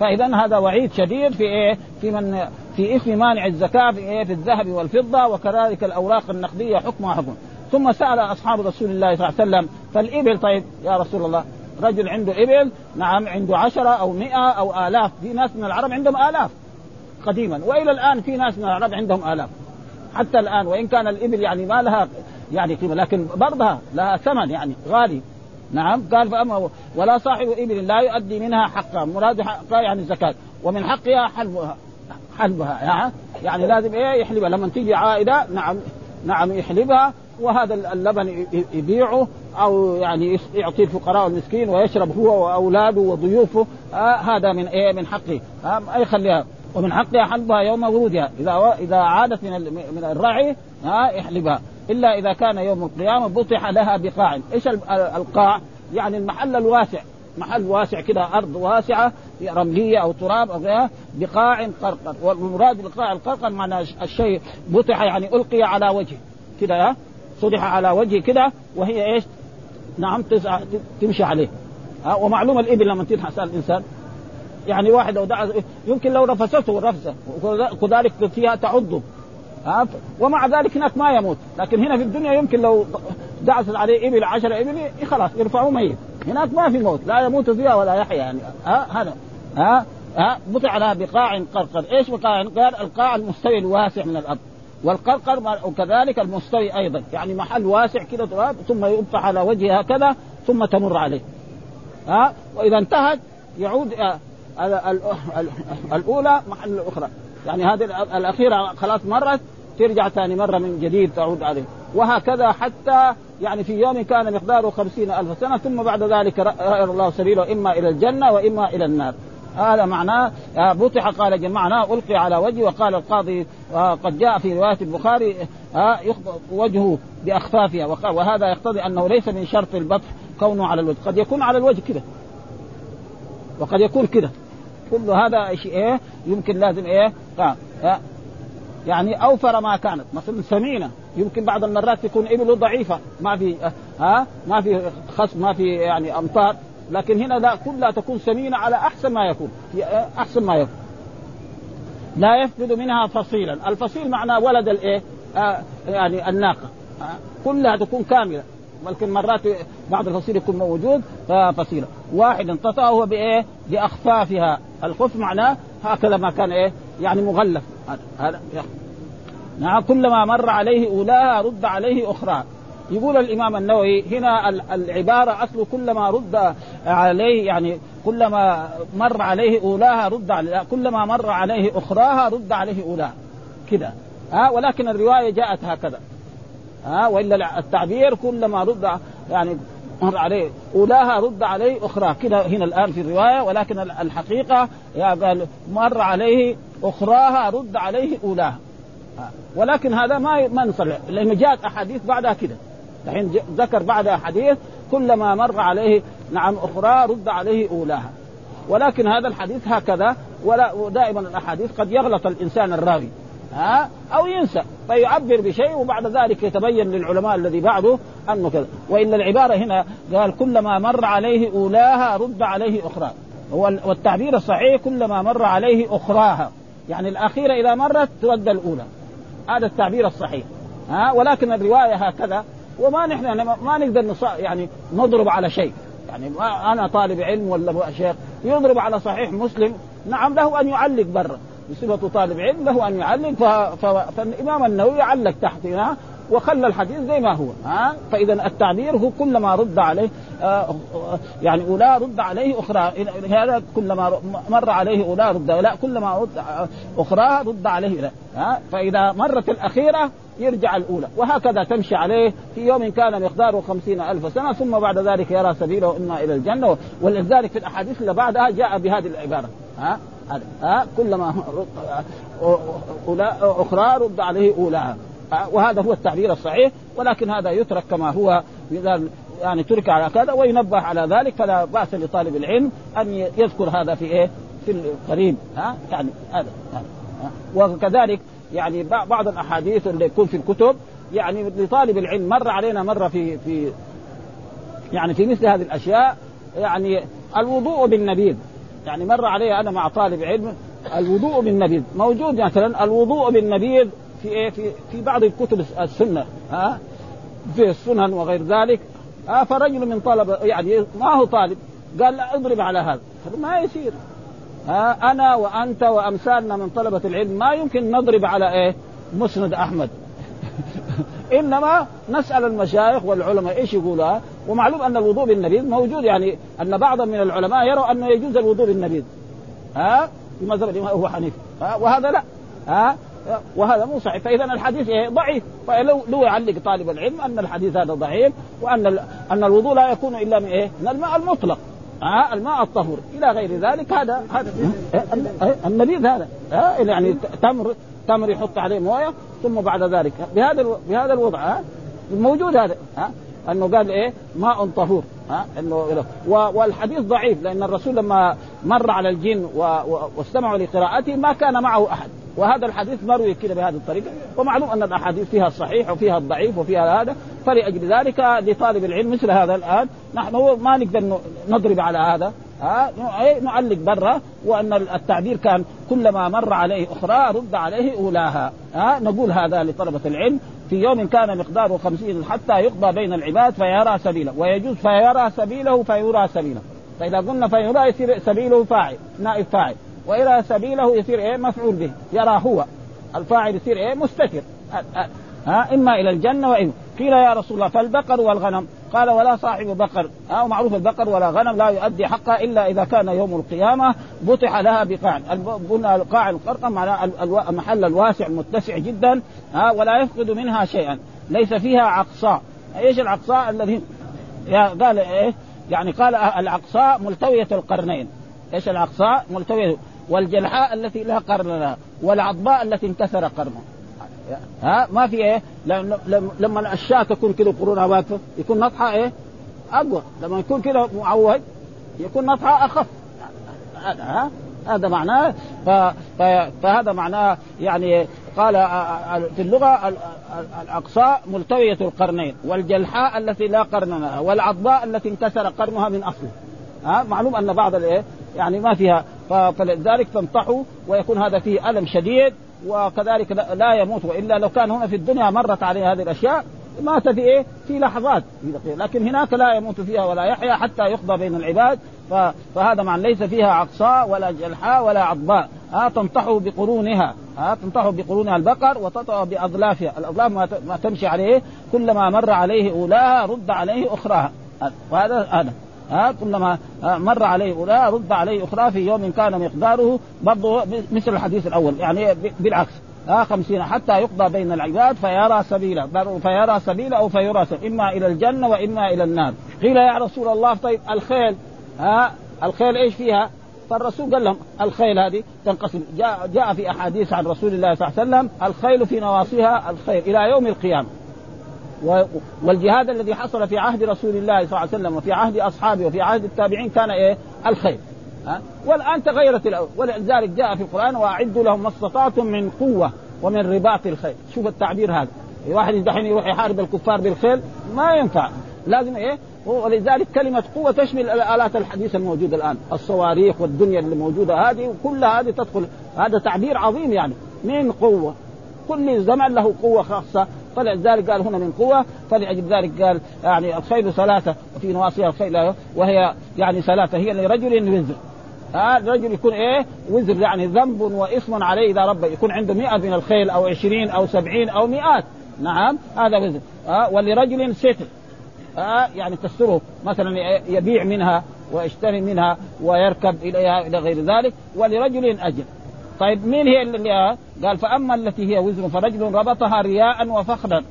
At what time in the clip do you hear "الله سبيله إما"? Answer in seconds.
116.84-117.72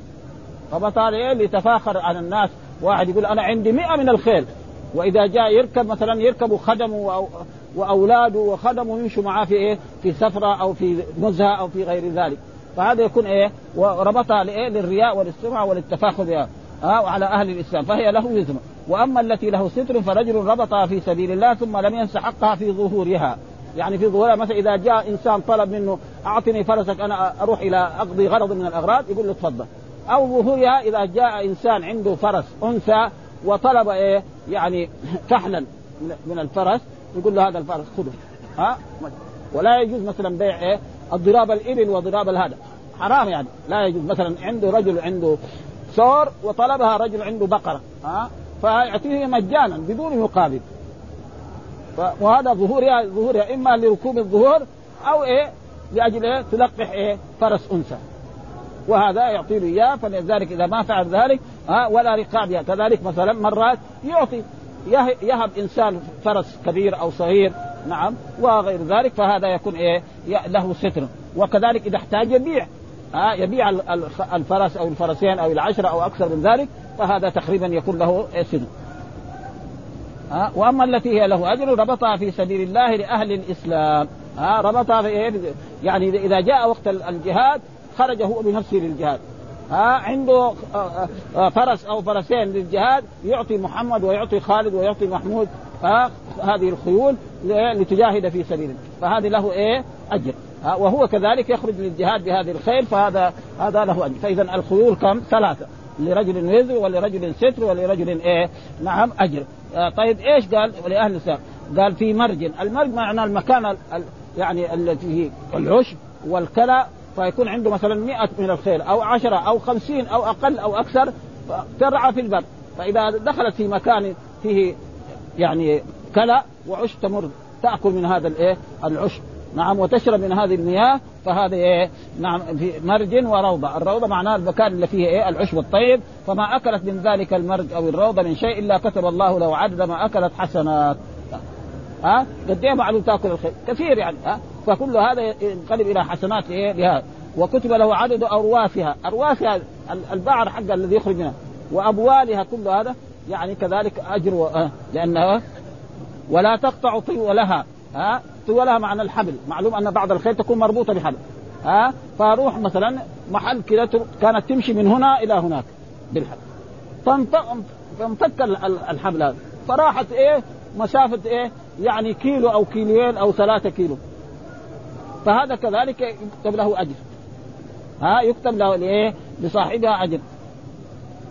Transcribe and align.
ربطها 0.72 1.10
رياء 1.10 1.34
ليتفاخر 1.34 1.98
على 1.98 2.18
الناس. 2.18 2.50
واحد 2.82 3.08
يقول 3.08 3.26
أنا 3.26 3.42
عندي 3.42 3.72
مئة 3.72 3.96
من 3.96 4.08
الخيل. 4.08 4.44
وإذا 4.94 5.26
جاء 5.26 5.52
يركب 5.52 5.86
مثلا 5.86 6.20
يركب 6.20 6.56
خدمه 6.56 7.26
وأولاده 7.76 8.38
وخدمه 8.38 8.98
يمشوا 8.98 9.22
معاه 9.22 9.44
في 9.44 9.54
إيه؟ 9.54 9.78
في 10.02 10.12
سفرة 10.12 10.60
أو 10.60 10.74
في 10.74 11.02
نزهه 11.20 11.54
أو 11.54 11.68
في 11.68 11.84
غير 11.84 12.08
ذلك. 12.08 12.38
فهذا 12.76 13.02
يكون 13.02 13.26
إيه؟ 13.26 13.50
وربطها 13.76 14.44
لإيه؟ 14.44 14.68
للرياء 14.68 15.16
والسمعه 15.16 15.64
وللتفاخر 15.64 16.24
بها. 16.24 16.48
ها 16.82 17.00
وعلى 17.00 17.24
أهل 17.24 17.50
الإسلام. 17.50 17.84
فهي 17.84 18.12
له 18.12 18.26
وزن. 18.26 18.56
وأما 18.88 19.20
التي 19.20 19.50
له 19.50 19.68
ستر 19.68 20.02
فرجل 20.02 20.34
ربطها 20.34 20.86
في 20.86 21.00
سبيل 21.00 21.30
الله 21.30 21.54
ثم 21.54 21.76
لم 21.78 21.94
ينس 21.94 22.16
حقها 22.16 22.54
في 22.54 22.72
ظهورها. 22.72 23.38
يعني 23.76 23.98
في 23.98 24.08
ظهورها 24.08 24.34
مثلا 24.34 24.56
إذا 24.56 24.76
جاء 24.76 25.10
إنسان 25.10 25.40
طلب 25.40 25.72
منه 25.72 25.98
أعطني 26.26 26.64
فرسك 26.64 27.00
أنا 27.00 27.42
أروح 27.42 27.60
إلى 27.60 27.76
أقضي 27.98 28.28
غرض 28.28 28.52
من 28.52 28.66
الأغراض 28.66 29.10
يقول 29.10 29.26
له 29.26 29.32
تفضل. 29.32 29.66
أو 30.10 30.42
ظهورها 30.42 30.80
إذا 30.80 31.04
جاء 31.04 31.44
إنسان 31.44 31.84
عنده 31.84 32.14
فرس 32.14 32.44
أنثى 32.62 33.08
وطلب 33.44 33.88
إيه؟ 33.88 34.22
يعني 34.50 34.90
كحلا 35.30 35.64
من 36.26 36.38
الفرس 36.38 36.80
يقول 37.16 37.36
له 37.36 37.48
هذا 37.48 37.58
الفرس 37.58 37.86
خذه. 37.96 38.12
ها؟ 38.58 38.78
ولا 39.52 39.80
يجوز 39.80 40.02
مثلا 40.02 40.38
بيع 40.38 40.60
إيه؟ 40.60 40.78
الضراب 41.12 41.50
الإبل 41.50 41.90
وضراب 41.90 42.28
الهذا 42.28 42.56
حرام 43.00 43.28
يعني. 43.28 43.48
لا 43.68 43.86
يجوز. 43.86 44.02
مثلا 44.04 44.34
عنده 44.42 44.70
رجل 44.70 44.98
عنده 44.98 45.36
سور 45.96 46.28
وطلبها 46.44 46.96
رجل 46.96 47.22
عنده 47.22 47.46
بقرة. 47.46 47.80
ها؟ 48.04 48.30
فيعطيه 48.60 49.26
مجانا 49.26 49.76
بدون 49.76 50.18
مقابل. 50.18 50.60
وهذا 51.98 52.52
ظهورها 52.52 53.04
ظهورها 53.04 53.54
إما 53.54 53.76
لركوب 53.76 54.18
الظهور 54.18 54.62
أو 55.06 55.24
إيه؟ 55.24 55.52
لأجل 55.92 56.24
إيه؟ 56.24 56.44
تلقح 56.52 56.90
إيه؟ 56.90 57.18
فرس 57.40 57.72
أنثى. 57.72 57.96
وهذا 58.88 59.28
يعطي 59.28 59.58
له 59.58 59.66
إياه 59.66 59.96
فلذلك 59.96 60.52
إذا 60.52 60.66
ما 60.66 60.82
فعل 60.82 61.08
ذلك 61.08 61.40
ها 61.68 61.86
ولا 61.86 62.14
رقابها 62.14 62.62
كذلك 62.62 63.02
مثلا 63.02 63.32
مرات 63.32 63.78
يعطي 64.06 64.42
يهب 65.22 65.50
إنسان 65.58 66.00
فرس 66.24 66.58
كبير 66.66 67.00
أو 67.00 67.10
صغير 67.10 67.52
نعم 67.88 68.14
وغير 68.40 68.82
ذلك 68.82 69.12
فهذا 69.12 69.48
يكون 69.48 69.74
إيه؟ 69.74 70.02
له 70.46 70.74
ستر. 70.74 71.06
وكذلك 71.36 71.86
إذا 71.86 71.96
احتاج 71.96 72.32
يبيع 72.32 72.66
ها 73.14 73.34
يبيع 73.34 73.70
الفرس 74.32 74.76
أو 74.76 74.88
الفرسين 74.88 75.38
أو 75.38 75.52
العشرة 75.52 75.88
أو 75.88 76.02
أكثر 76.02 76.28
من 76.28 76.42
ذلك 76.42 76.68
فهذا 76.98 77.28
تقريبا 77.28 77.66
يكون 77.66 77.98
له 77.98 78.26
ستر. 78.42 78.60
ها؟ 80.34 80.52
وأما 80.56 80.84
التي 80.84 81.20
هي 81.20 81.26
له 81.26 81.52
أجر 81.52 81.78
ربطها 81.78 82.16
في 82.16 82.30
سبيل 82.30 82.60
الله 82.60 82.96
لأهل 82.96 83.32
الإسلام. 83.32 84.08
ها؟ 84.38 84.60
ربطها 84.60 85.02
في 85.02 85.08
إيه؟ 85.08 85.32
يعني 85.84 86.08
إذا 86.08 86.40
جاء 86.40 86.68
وقت 86.68 86.86
الجهاد 86.86 87.60
خرج 87.98 88.22
هو 88.22 88.42
بنفسه 88.42 88.76
للجهاد. 88.76 89.20
ها؟ 89.70 89.76
عنده 89.76 90.52
فرس 91.34 91.84
أو 91.84 92.02
فرسين 92.02 92.48
للجهاد 92.48 93.04
يعطي 93.24 93.58
محمد 93.58 94.04
ويعطي 94.04 94.40
خالد 94.40 94.74
ويعطي 94.74 95.06
محمود 95.06 95.48
ها؟ 95.82 96.10
هذه 96.42 96.68
الخيول 96.68 97.16
لتجاهد 97.44 98.28
في 98.28 98.44
سبيله 98.44 98.74
فهذه 99.00 99.28
له 99.28 99.52
إيه؟ 99.52 99.84
أجر. 100.12 100.32
ها؟ 100.64 100.74
وهو 100.74 101.08
كذلك 101.08 101.50
يخرج 101.50 101.74
للجهاد 101.78 102.24
بهذه 102.24 102.50
الخيل 102.50 102.86
فهذا 102.86 103.32
هذا 103.60 103.84
له 103.84 104.06
أجر. 104.06 104.14
فاذا 104.22 104.42
الخيول 104.42 104.94
كم؟ 104.94 105.20
ثلاثة. 105.30 105.66
لرجل 105.98 106.46
وزر 106.46 106.74
ولرجل 106.74 107.34
ستر 107.34 107.64
ولرجل 107.64 108.20
إيه؟ 108.20 108.48
نعم 108.84 109.10
أجر. 109.18 109.42
آه 109.74 109.88
طيب 109.88 110.20
إيش 110.20 110.48
قال؟ 110.48 110.72
لأهل 110.86 111.10
الاسلام 111.10 111.38
قال 111.76 111.94
في 111.94 112.12
مرج 112.12 112.44
المرج 112.60 112.94
معناه 112.94 113.24
المكان 113.24 113.76
يعني 114.38 114.74
التي 114.74 115.24
هي 115.24 115.30
العشب 115.58 115.96
والكلى 116.26 116.86
فيكون 117.16 117.48
عنده 117.48 117.70
مثلا 117.70 117.94
مئة 117.94 118.28
من 118.38 118.50
الخيل 118.50 118.82
أو 118.82 119.02
عشرة 119.02 119.36
أو 119.36 119.58
خمسين 119.58 120.06
أو 120.06 120.24
أقل 120.24 120.58
أو 120.58 120.76
أكثر 120.76 121.12
ترعى 121.80 122.12
في 122.12 122.20
البر. 122.20 122.44
فإذا 122.78 123.10
دخلت 123.10 123.54
في 123.54 123.68
مكان 123.68 124.14
فيه 124.42 124.74
يعني 125.38 125.82
كلى 126.14 126.42
وعشب 126.68 127.00
تمر 127.02 127.30
تأكل 127.62 127.90
من 127.90 128.04
هذا 128.04 128.28
الإيه؟ 128.28 128.56
العشب. 128.84 129.22
نعم 129.54 129.78
وتشرب 129.78 130.20
من 130.20 130.32
هذه 130.32 130.54
المياه 130.54 131.00
فهذا 131.24 131.54
إيه؟ 131.56 131.90
نعم 132.20 132.40
في 132.40 132.72
مرج 132.84 133.26
وروضة، 133.26 133.76
الروضة 133.76 134.06
معناها 134.06 134.36
المكان 134.36 134.72
اللي 134.72 134.86
فيه 134.86 135.06
إيه؟ 135.06 135.28
العشب 135.28 135.58
الطيب، 135.58 136.00
فما 136.26 136.56
أكلت 136.56 136.84
من 136.84 137.00
ذلك 137.04 137.34
المرج 137.34 137.72
أو 137.72 137.88
الروضة 137.88 138.22
من 138.22 138.36
شيء 138.36 138.58
إلا 138.58 138.78
كتب 138.78 139.06
الله 139.06 139.38
له 139.38 139.56
عدد 139.56 139.82
ما 139.82 140.04
أكلت 140.06 140.32
حسنات. 140.38 140.96
ها؟ 142.04 142.26
قد 142.48 142.64
إيه 142.64 142.74
معلوم 142.74 143.02
تأكل 143.02 143.30
الخير؟ 143.30 143.52
كثير 143.68 143.98
يعني 143.98 144.16
ها؟ 144.24 144.40
فكل 144.66 144.96
هذا 144.96 145.22
ينقلب 145.22 145.80
إلى 145.90 146.04
حسنات 146.04 146.50
إيه؟ 146.50 146.72
لهذا. 146.72 147.04
وكتب 147.38 147.72
له 147.72 147.96
عدد 147.96 148.24
ارواسها، 148.24 148.96
ارواسها 149.06 149.60
البعر 150.12 150.48
حق 150.50 150.72
الذي 150.72 150.96
يخرج 150.96 151.16
منها. 151.16 151.34
وأبوالها 151.72 152.42
كل 152.42 152.68
هذا 152.68 152.94
يعني 153.30 153.54
كذلك 153.54 153.92
أجر 154.10 154.34
و... 154.34 154.50
لأنها 154.94 155.42
ولا 156.30 156.56
تقطع 156.56 157.00
طولها 157.00 157.64
ها؟ 157.94 158.22
طولها 158.46 158.78
معنى 158.78 159.02
الحبل. 159.02 159.34
معلوم 159.48 159.74
أن 159.74 159.90
بعض 159.90 160.12
الخيل 160.12 160.34
تكون 160.34 160.58
مربوطة 160.58 160.92
بحبل. 160.92 161.16
ها؟ 161.64 161.94
فاروح 162.18 162.58
مثلا 162.58 162.98
محل 163.30 163.62
كذا 163.62 163.88
كانت 164.20 164.48
تمشي 164.48 164.72
من 164.72 164.86
هنا 164.86 165.22
إلى 165.22 165.34
هناك 165.34 165.64
بالحبل. 166.12 166.40
فانفك 167.98 168.42
الحبل 168.90 169.22
هذا. 169.22 169.36
فراحت 169.68 170.12
إيه؟ 170.12 170.42
مسافه 170.76 171.20
إيه؟ 171.26 171.50
يعني 171.80 172.14
كيلو 172.14 172.48
أو 172.48 172.64
كيلوين 172.64 173.16
أو 173.16 173.32
ثلاثة 173.32 173.70
كيلو. 173.70 173.96
فهذا 175.26 175.54
كذلك 175.54 176.00
يكتب 176.00 176.56
له 176.56 176.80
أجر. 176.80 176.94
ها؟ 178.02 178.20
يكتب 178.20 178.58
له 178.58 178.76
لإيه؟ 178.76 179.14
لصاحبها 179.40 180.04
أجر. 180.04 180.18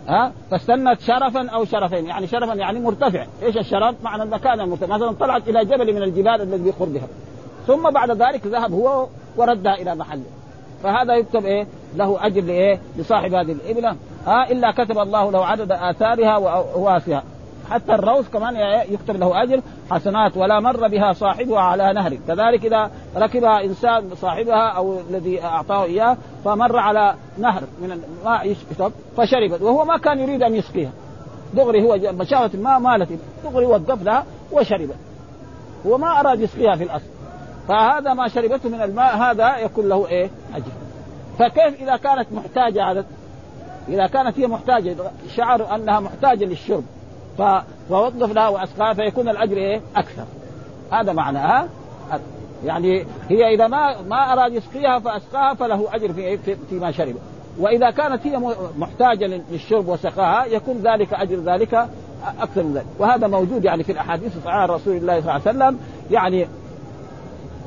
ها؟ 0.08 0.32
فاستنت 0.50 1.00
شرفا 1.00 1.48
أو 1.48 1.64
شرفين. 1.64 2.06
يعني 2.06 2.26
شرفا 2.26 2.52
يعني 2.52 2.80
مرتفع. 2.80 3.26
إيش 3.42 3.56
الشرف؟ 3.56 3.94
معنى 4.02 4.22
المكان 4.22 4.60
المرتفع. 4.60 4.86
مثلا 4.86 5.12
طلعت 5.12 5.48
إلى 5.48 5.64
جبل 5.64 5.94
من 5.94 6.02
الجبال 6.02 6.42
الذي 6.42 6.70
بقربها 6.70 7.08
ثم 7.66 7.90
بعد 7.90 8.10
ذلك 8.10 8.46
ذهب 8.46 8.72
هو 8.72 9.06
وردها 9.36 9.74
إلى 9.74 9.94
محله 9.94 10.24
فهذا 10.82 11.14
يكتب 11.14 11.44
إيه؟ 11.44 11.66
له 11.96 12.26
أجر 12.26 12.40
لإيه؟ 12.40 12.80
لصاحب 12.96 13.34
هذه 13.34 13.52
الإبلة. 13.52 13.96
ها؟ 14.26 14.50
إلا 14.50 14.70
كتب 14.70 14.98
الله 14.98 15.30
له 15.30 15.46
عدد 15.46 15.72
آثارها 15.72 16.36
واواسها 16.36 17.22
حتى 17.70 17.94
الروث 17.94 18.30
كمان 18.30 18.56
يكتب 18.90 19.16
له 19.16 19.42
أجر 19.42 19.60
حسنات 19.90 20.36
ولا 20.36 20.60
مر 20.60 20.88
بها 20.88 21.12
صاحبها 21.12 21.60
على 21.60 21.92
نهر 21.92 22.18
كذلك 22.28 22.64
إذا 22.64 22.90
ركبها 23.16 23.64
إنسان 23.64 24.14
صاحبها 24.14 24.68
أو 24.68 25.00
الذي 25.10 25.42
أعطاه 25.42 25.84
إياه 25.84 26.16
فمر 26.44 26.78
على 26.78 27.14
نهر 27.38 27.62
من 27.82 27.92
الماء 27.92 28.56
فشربت. 29.16 29.62
وهو 29.62 29.84
ما 29.84 29.98
كان 29.98 30.18
يريد 30.18 30.42
أن 30.42 30.54
يسقيها. 30.54 30.90
دغري 31.54 31.82
هو 31.82 32.12
مشاوة 32.12 32.50
الماء 32.54 32.78
مالت. 32.78 33.08
دغري 33.44 33.66
وقف 33.66 34.02
لها 34.02 34.24
وشربت. 34.52 34.96
هو 35.86 35.98
ما 35.98 36.20
أراد 36.20 36.40
يسقيها 36.40 36.76
في 36.76 36.84
الأصل. 36.84 37.06
فهذا 37.68 38.14
ما 38.14 38.28
شربته 38.28 38.68
من 38.68 38.82
الماء 38.82 39.16
هذا 39.16 39.56
يكون 39.56 39.88
له 39.88 40.08
إيه؟ 40.08 40.30
أجر. 40.54 40.72
فكيف 41.38 41.82
إذا 41.82 41.96
كانت 41.96 42.26
محتاجة 42.32 42.82
عدد 42.82 43.04
إذا 43.88 44.06
كانت 44.06 44.38
هي 44.38 44.46
محتاجة؟ 44.46 44.96
شعر 45.36 45.74
أنها 45.74 46.00
محتاجة 46.00 46.44
للشرب. 46.44 46.84
فوظف 47.88 48.32
لها 48.32 48.48
واسقاها 48.48 48.94
فيكون 48.94 49.28
الأجر 49.28 49.56
إيه؟ 49.56 49.80
أكثر. 49.96 50.24
هذا 50.92 51.12
معناها 51.12 51.68
يعني 52.64 53.06
هي 53.28 53.54
إذا 53.54 53.66
ما 53.66 54.02
ما 54.02 54.32
أراد 54.32 54.52
يسقيها 54.52 54.98
فأسقاها 54.98 55.54
فله 55.54 55.88
أجر 55.94 56.12
في 56.12 56.20
إيه؟ 56.20 56.36
في 56.36 56.56
فيما 56.70 56.90
شرب. 56.90 57.14
وإذا 57.58 57.90
كانت 57.90 58.26
هي 58.26 58.40
محتاجة 58.78 59.42
للشرب 59.50 59.88
وسقاها 59.88 60.46
يكون 60.46 60.76
ذلك 60.76 61.14
أجر 61.14 61.36
ذلك 61.36 61.88
أكثر 62.40 62.62
من 62.62 62.74
ذلك. 62.74 62.86
وهذا 62.98 63.26
موجود 63.26 63.64
يعني 63.64 63.82
في 63.82 63.92
الأحاديث 63.92 64.36
الصحيحة 64.36 64.58
عن 64.58 64.68
رسول 64.68 64.96
الله 64.96 65.20
صلى 65.20 65.36
الله 65.36 65.46
عليه 65.46 65.58
وسلم. 65.58 65.78
يعني 66.10 66.46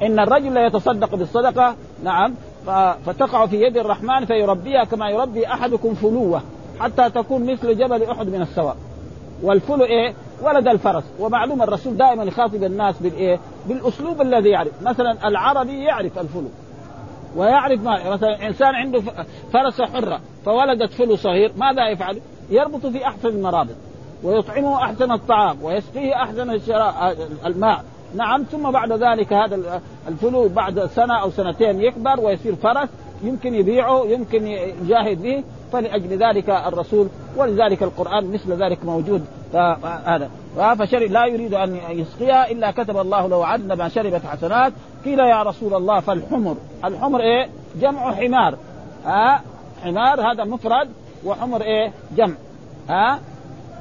إن 0.01 0.19
الرجل 0.19 0.53
لا 0.53 0.65
يتصدق 0.65 1.15
بالصدقة 1.15 1.75
نعم 2.03 2.33
فتقع 3.05 3.45
في 3.45 3.61
يد 3.61 3.77
الرحمن 3.77 4.25
فيربيها 4.25 4.83
كما 4.83 5.09
يربي 5.09 5.47
أحدكم 5.47 5.93
فلوه 5.93 6.41
حتى 6.79 7.09
تكون 7.09 7.51
مثل 7.51 7.77
جبل 7.77 8.03
أحد 8.03 8.27
من 8.27 8.41
السواء 8.41 8.75
والفلو 9.43 9.83
إيه؟ 9.83 10.13
ولد 10.41 10.67
الفرس 10.67 11.03
ومعلوم 11.19 11.61
الرسول 11.61 11.97
دائما 11.97 12.23
يخاطب 12.23 12.63
الناس 12.63 12.99
بالإيه؟ 12.99 13.39
بالأسلوب 13.67 14.21
الذي 14.21 14.49
يعرف، 14.49 14.71
مثلا 14.81 15.27
العربي 15.27 15.83
يعرف 15.83 16.19
الفلو 16.19 16.49
ويعرف 17.35 17.83
ما 17.83 18.09
مثلا 18.09 18.47
إنسان 18.47 18.75
عنده 18.75 19.01
فرسة 19.53 19.85
حرة 19.85 20.19
فولدت 20.45 20.93
فلو 20.93 21.15
صغير 21.15 21.51
ماذا 21.57 21.89
يفعل؟ 21.89 22.21
يربط 22.49 22.85
في 22.85 23.05
أحسن 23.05 23.27
المرابط 23.27 23.75
ويطعمه 24.23 24.83
أحسن 24.83 25.11
الطعام 25.11 25.63
ويسقيه 25.63 26.15
أحسن 26.15 26.59
الماء 27.45 27.83
نعم 28.15 28.43
ثم 28.43 28.71
بعد 28.71 28.91
ذلك 28.91 29.33
هذا 29.33 29.81
الفلو 30.07 30.47
بعد 30.47 30.85
سنة 30.85 31.21
أو 31.21 31.29
سنتين 31.29 31.81
يكبر 31.81 32.19
ويصير 32.19 32.55
فرس 32.55 32.89
يمكن 33.23 33.53
يبيعه 33.55 34.05
يمكن 34.05 34.47
يجاهد 34.47 35.21
به 35.21 35.43
فلأجل 35.73 36.17
ذلك 36.17 36.49
الرسول 36.49 37.07
ولذلك 37.35 37.83
القرآن 37.83 38.31
مثل 38.31 38.63
ذلك 38.63 38.85
موجود. 38.85 39.25
فهذا 39.53 40.29
فشرب 40.79 41.11
لا 41.11 41.25
يريد 41.25 41.53
أن 41.53 41.79
يسقيها 41.89 42.51
إلا 42.51 42.71
كتب 42.71 42.97
الله 42.97 43.27
له 43.27 43.45
عدل 43.45 43.73
ما 43.73 43.89
شربت 43.89 44.25
حسنات. 44.25 44.73
قيل 45.05 45.19
يا 45.19 45.43
رسول 45.43 45.73
الله 45.73 45.99
فالحمر. 45.99 46.57
الحمر 46.85 47.21
إيه؟ 47.21 47.49
جمع 47.81 48.15
حمار. 48.15 48.57
ها؟ 49.05 49.41
حمار 49.83 50.31
هذا 50.31 50.43
مفرد 50.43 50.89
وحمر 51.25 51.61
إيه؟ 51.61 51.91
جمع. 52.17 52.35
ها؟ 52.89 53.19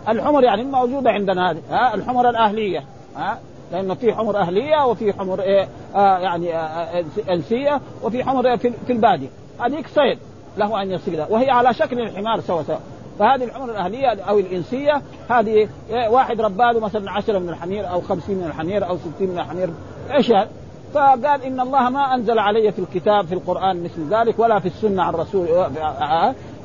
الحمر 0.09 0.44
يعني 0.44 0.64
موجودة 0.64 1.11
عندنا 1.11 1.51
هذه. 1.51 1.62
ها؟ 1.70 1.94
الحمر 1.94 2.31
الأهلية. 2.31 2.85
ها؟ 3.16 3.38
لأنه 3.72 3.94
في 3.94 4.14
حمر 4.14 4.37
أهلية 4.37 4.87
وفي 4.87 5.12
حمر 5.12 5.40
إيه؟ 5.40 5.68
آه 5.94 6.18
يعني 6.18 6.57
آه 6.57 7.05
أنسية 7.31 7.81
وفي 8.03 8.25
حمر 8.25 8.46
إيه؟ 8.46 8.57
في 8.57 8.90
البادية. 8.90 9.29
هذيك 9.61 9.87
صيد. 9.87 10.18
له 10.57 10.83
أن 10.83 10.90
يصيدها 10.90 11.27
وهي 11.31 11.51
على 11.51 11.75
شكل 11.75 12.01
الحمار 12.01 12.40
سوا 12.40 12.62
سوا 12.62 12.77
فهذه 13.19 13.45
الحمر 13.45 13.71
الأهلية 13.71 14.09
أو 14.09 14.38
الإنسية 14.38 15.03
هذه 15.31 15.69
إيه 15.90 16.09
واحد 16.09 16.40
رباله 16.40 16.81
مثلا 16.81 17.11
عشرة 17.11 17.38
من 17.38 17.49
الحمير 17.49 17.90
أو 17.90 18.01
خمسين 18.01 18.38
من 18.38 18.45
الحمير 18.45 18.88
أو 18.88 18.97
ستين 18.97 19.31
من 19.31 19.38
الحمير 19.38 19.71
إيش؟ 20.16 20.33
فقال 20.95 21.42
إن 21.42 21.61
الله 21.61 21.90
ما 21.90 22.14
أنزل 22.14 22.38
علي 22.38 22.73
في 22.73 22.79
الكتاب 22.79 23.27
في 23.27 23.35
القرآن 23.35 23.85
مثل 23.85 24.14
ذلك 24.14 24.38
ولا 24.38 24.59
في 24.59 24.66
السنة 24.66 25.03
عن 25.03 25.14
الرسول 25.14 25.49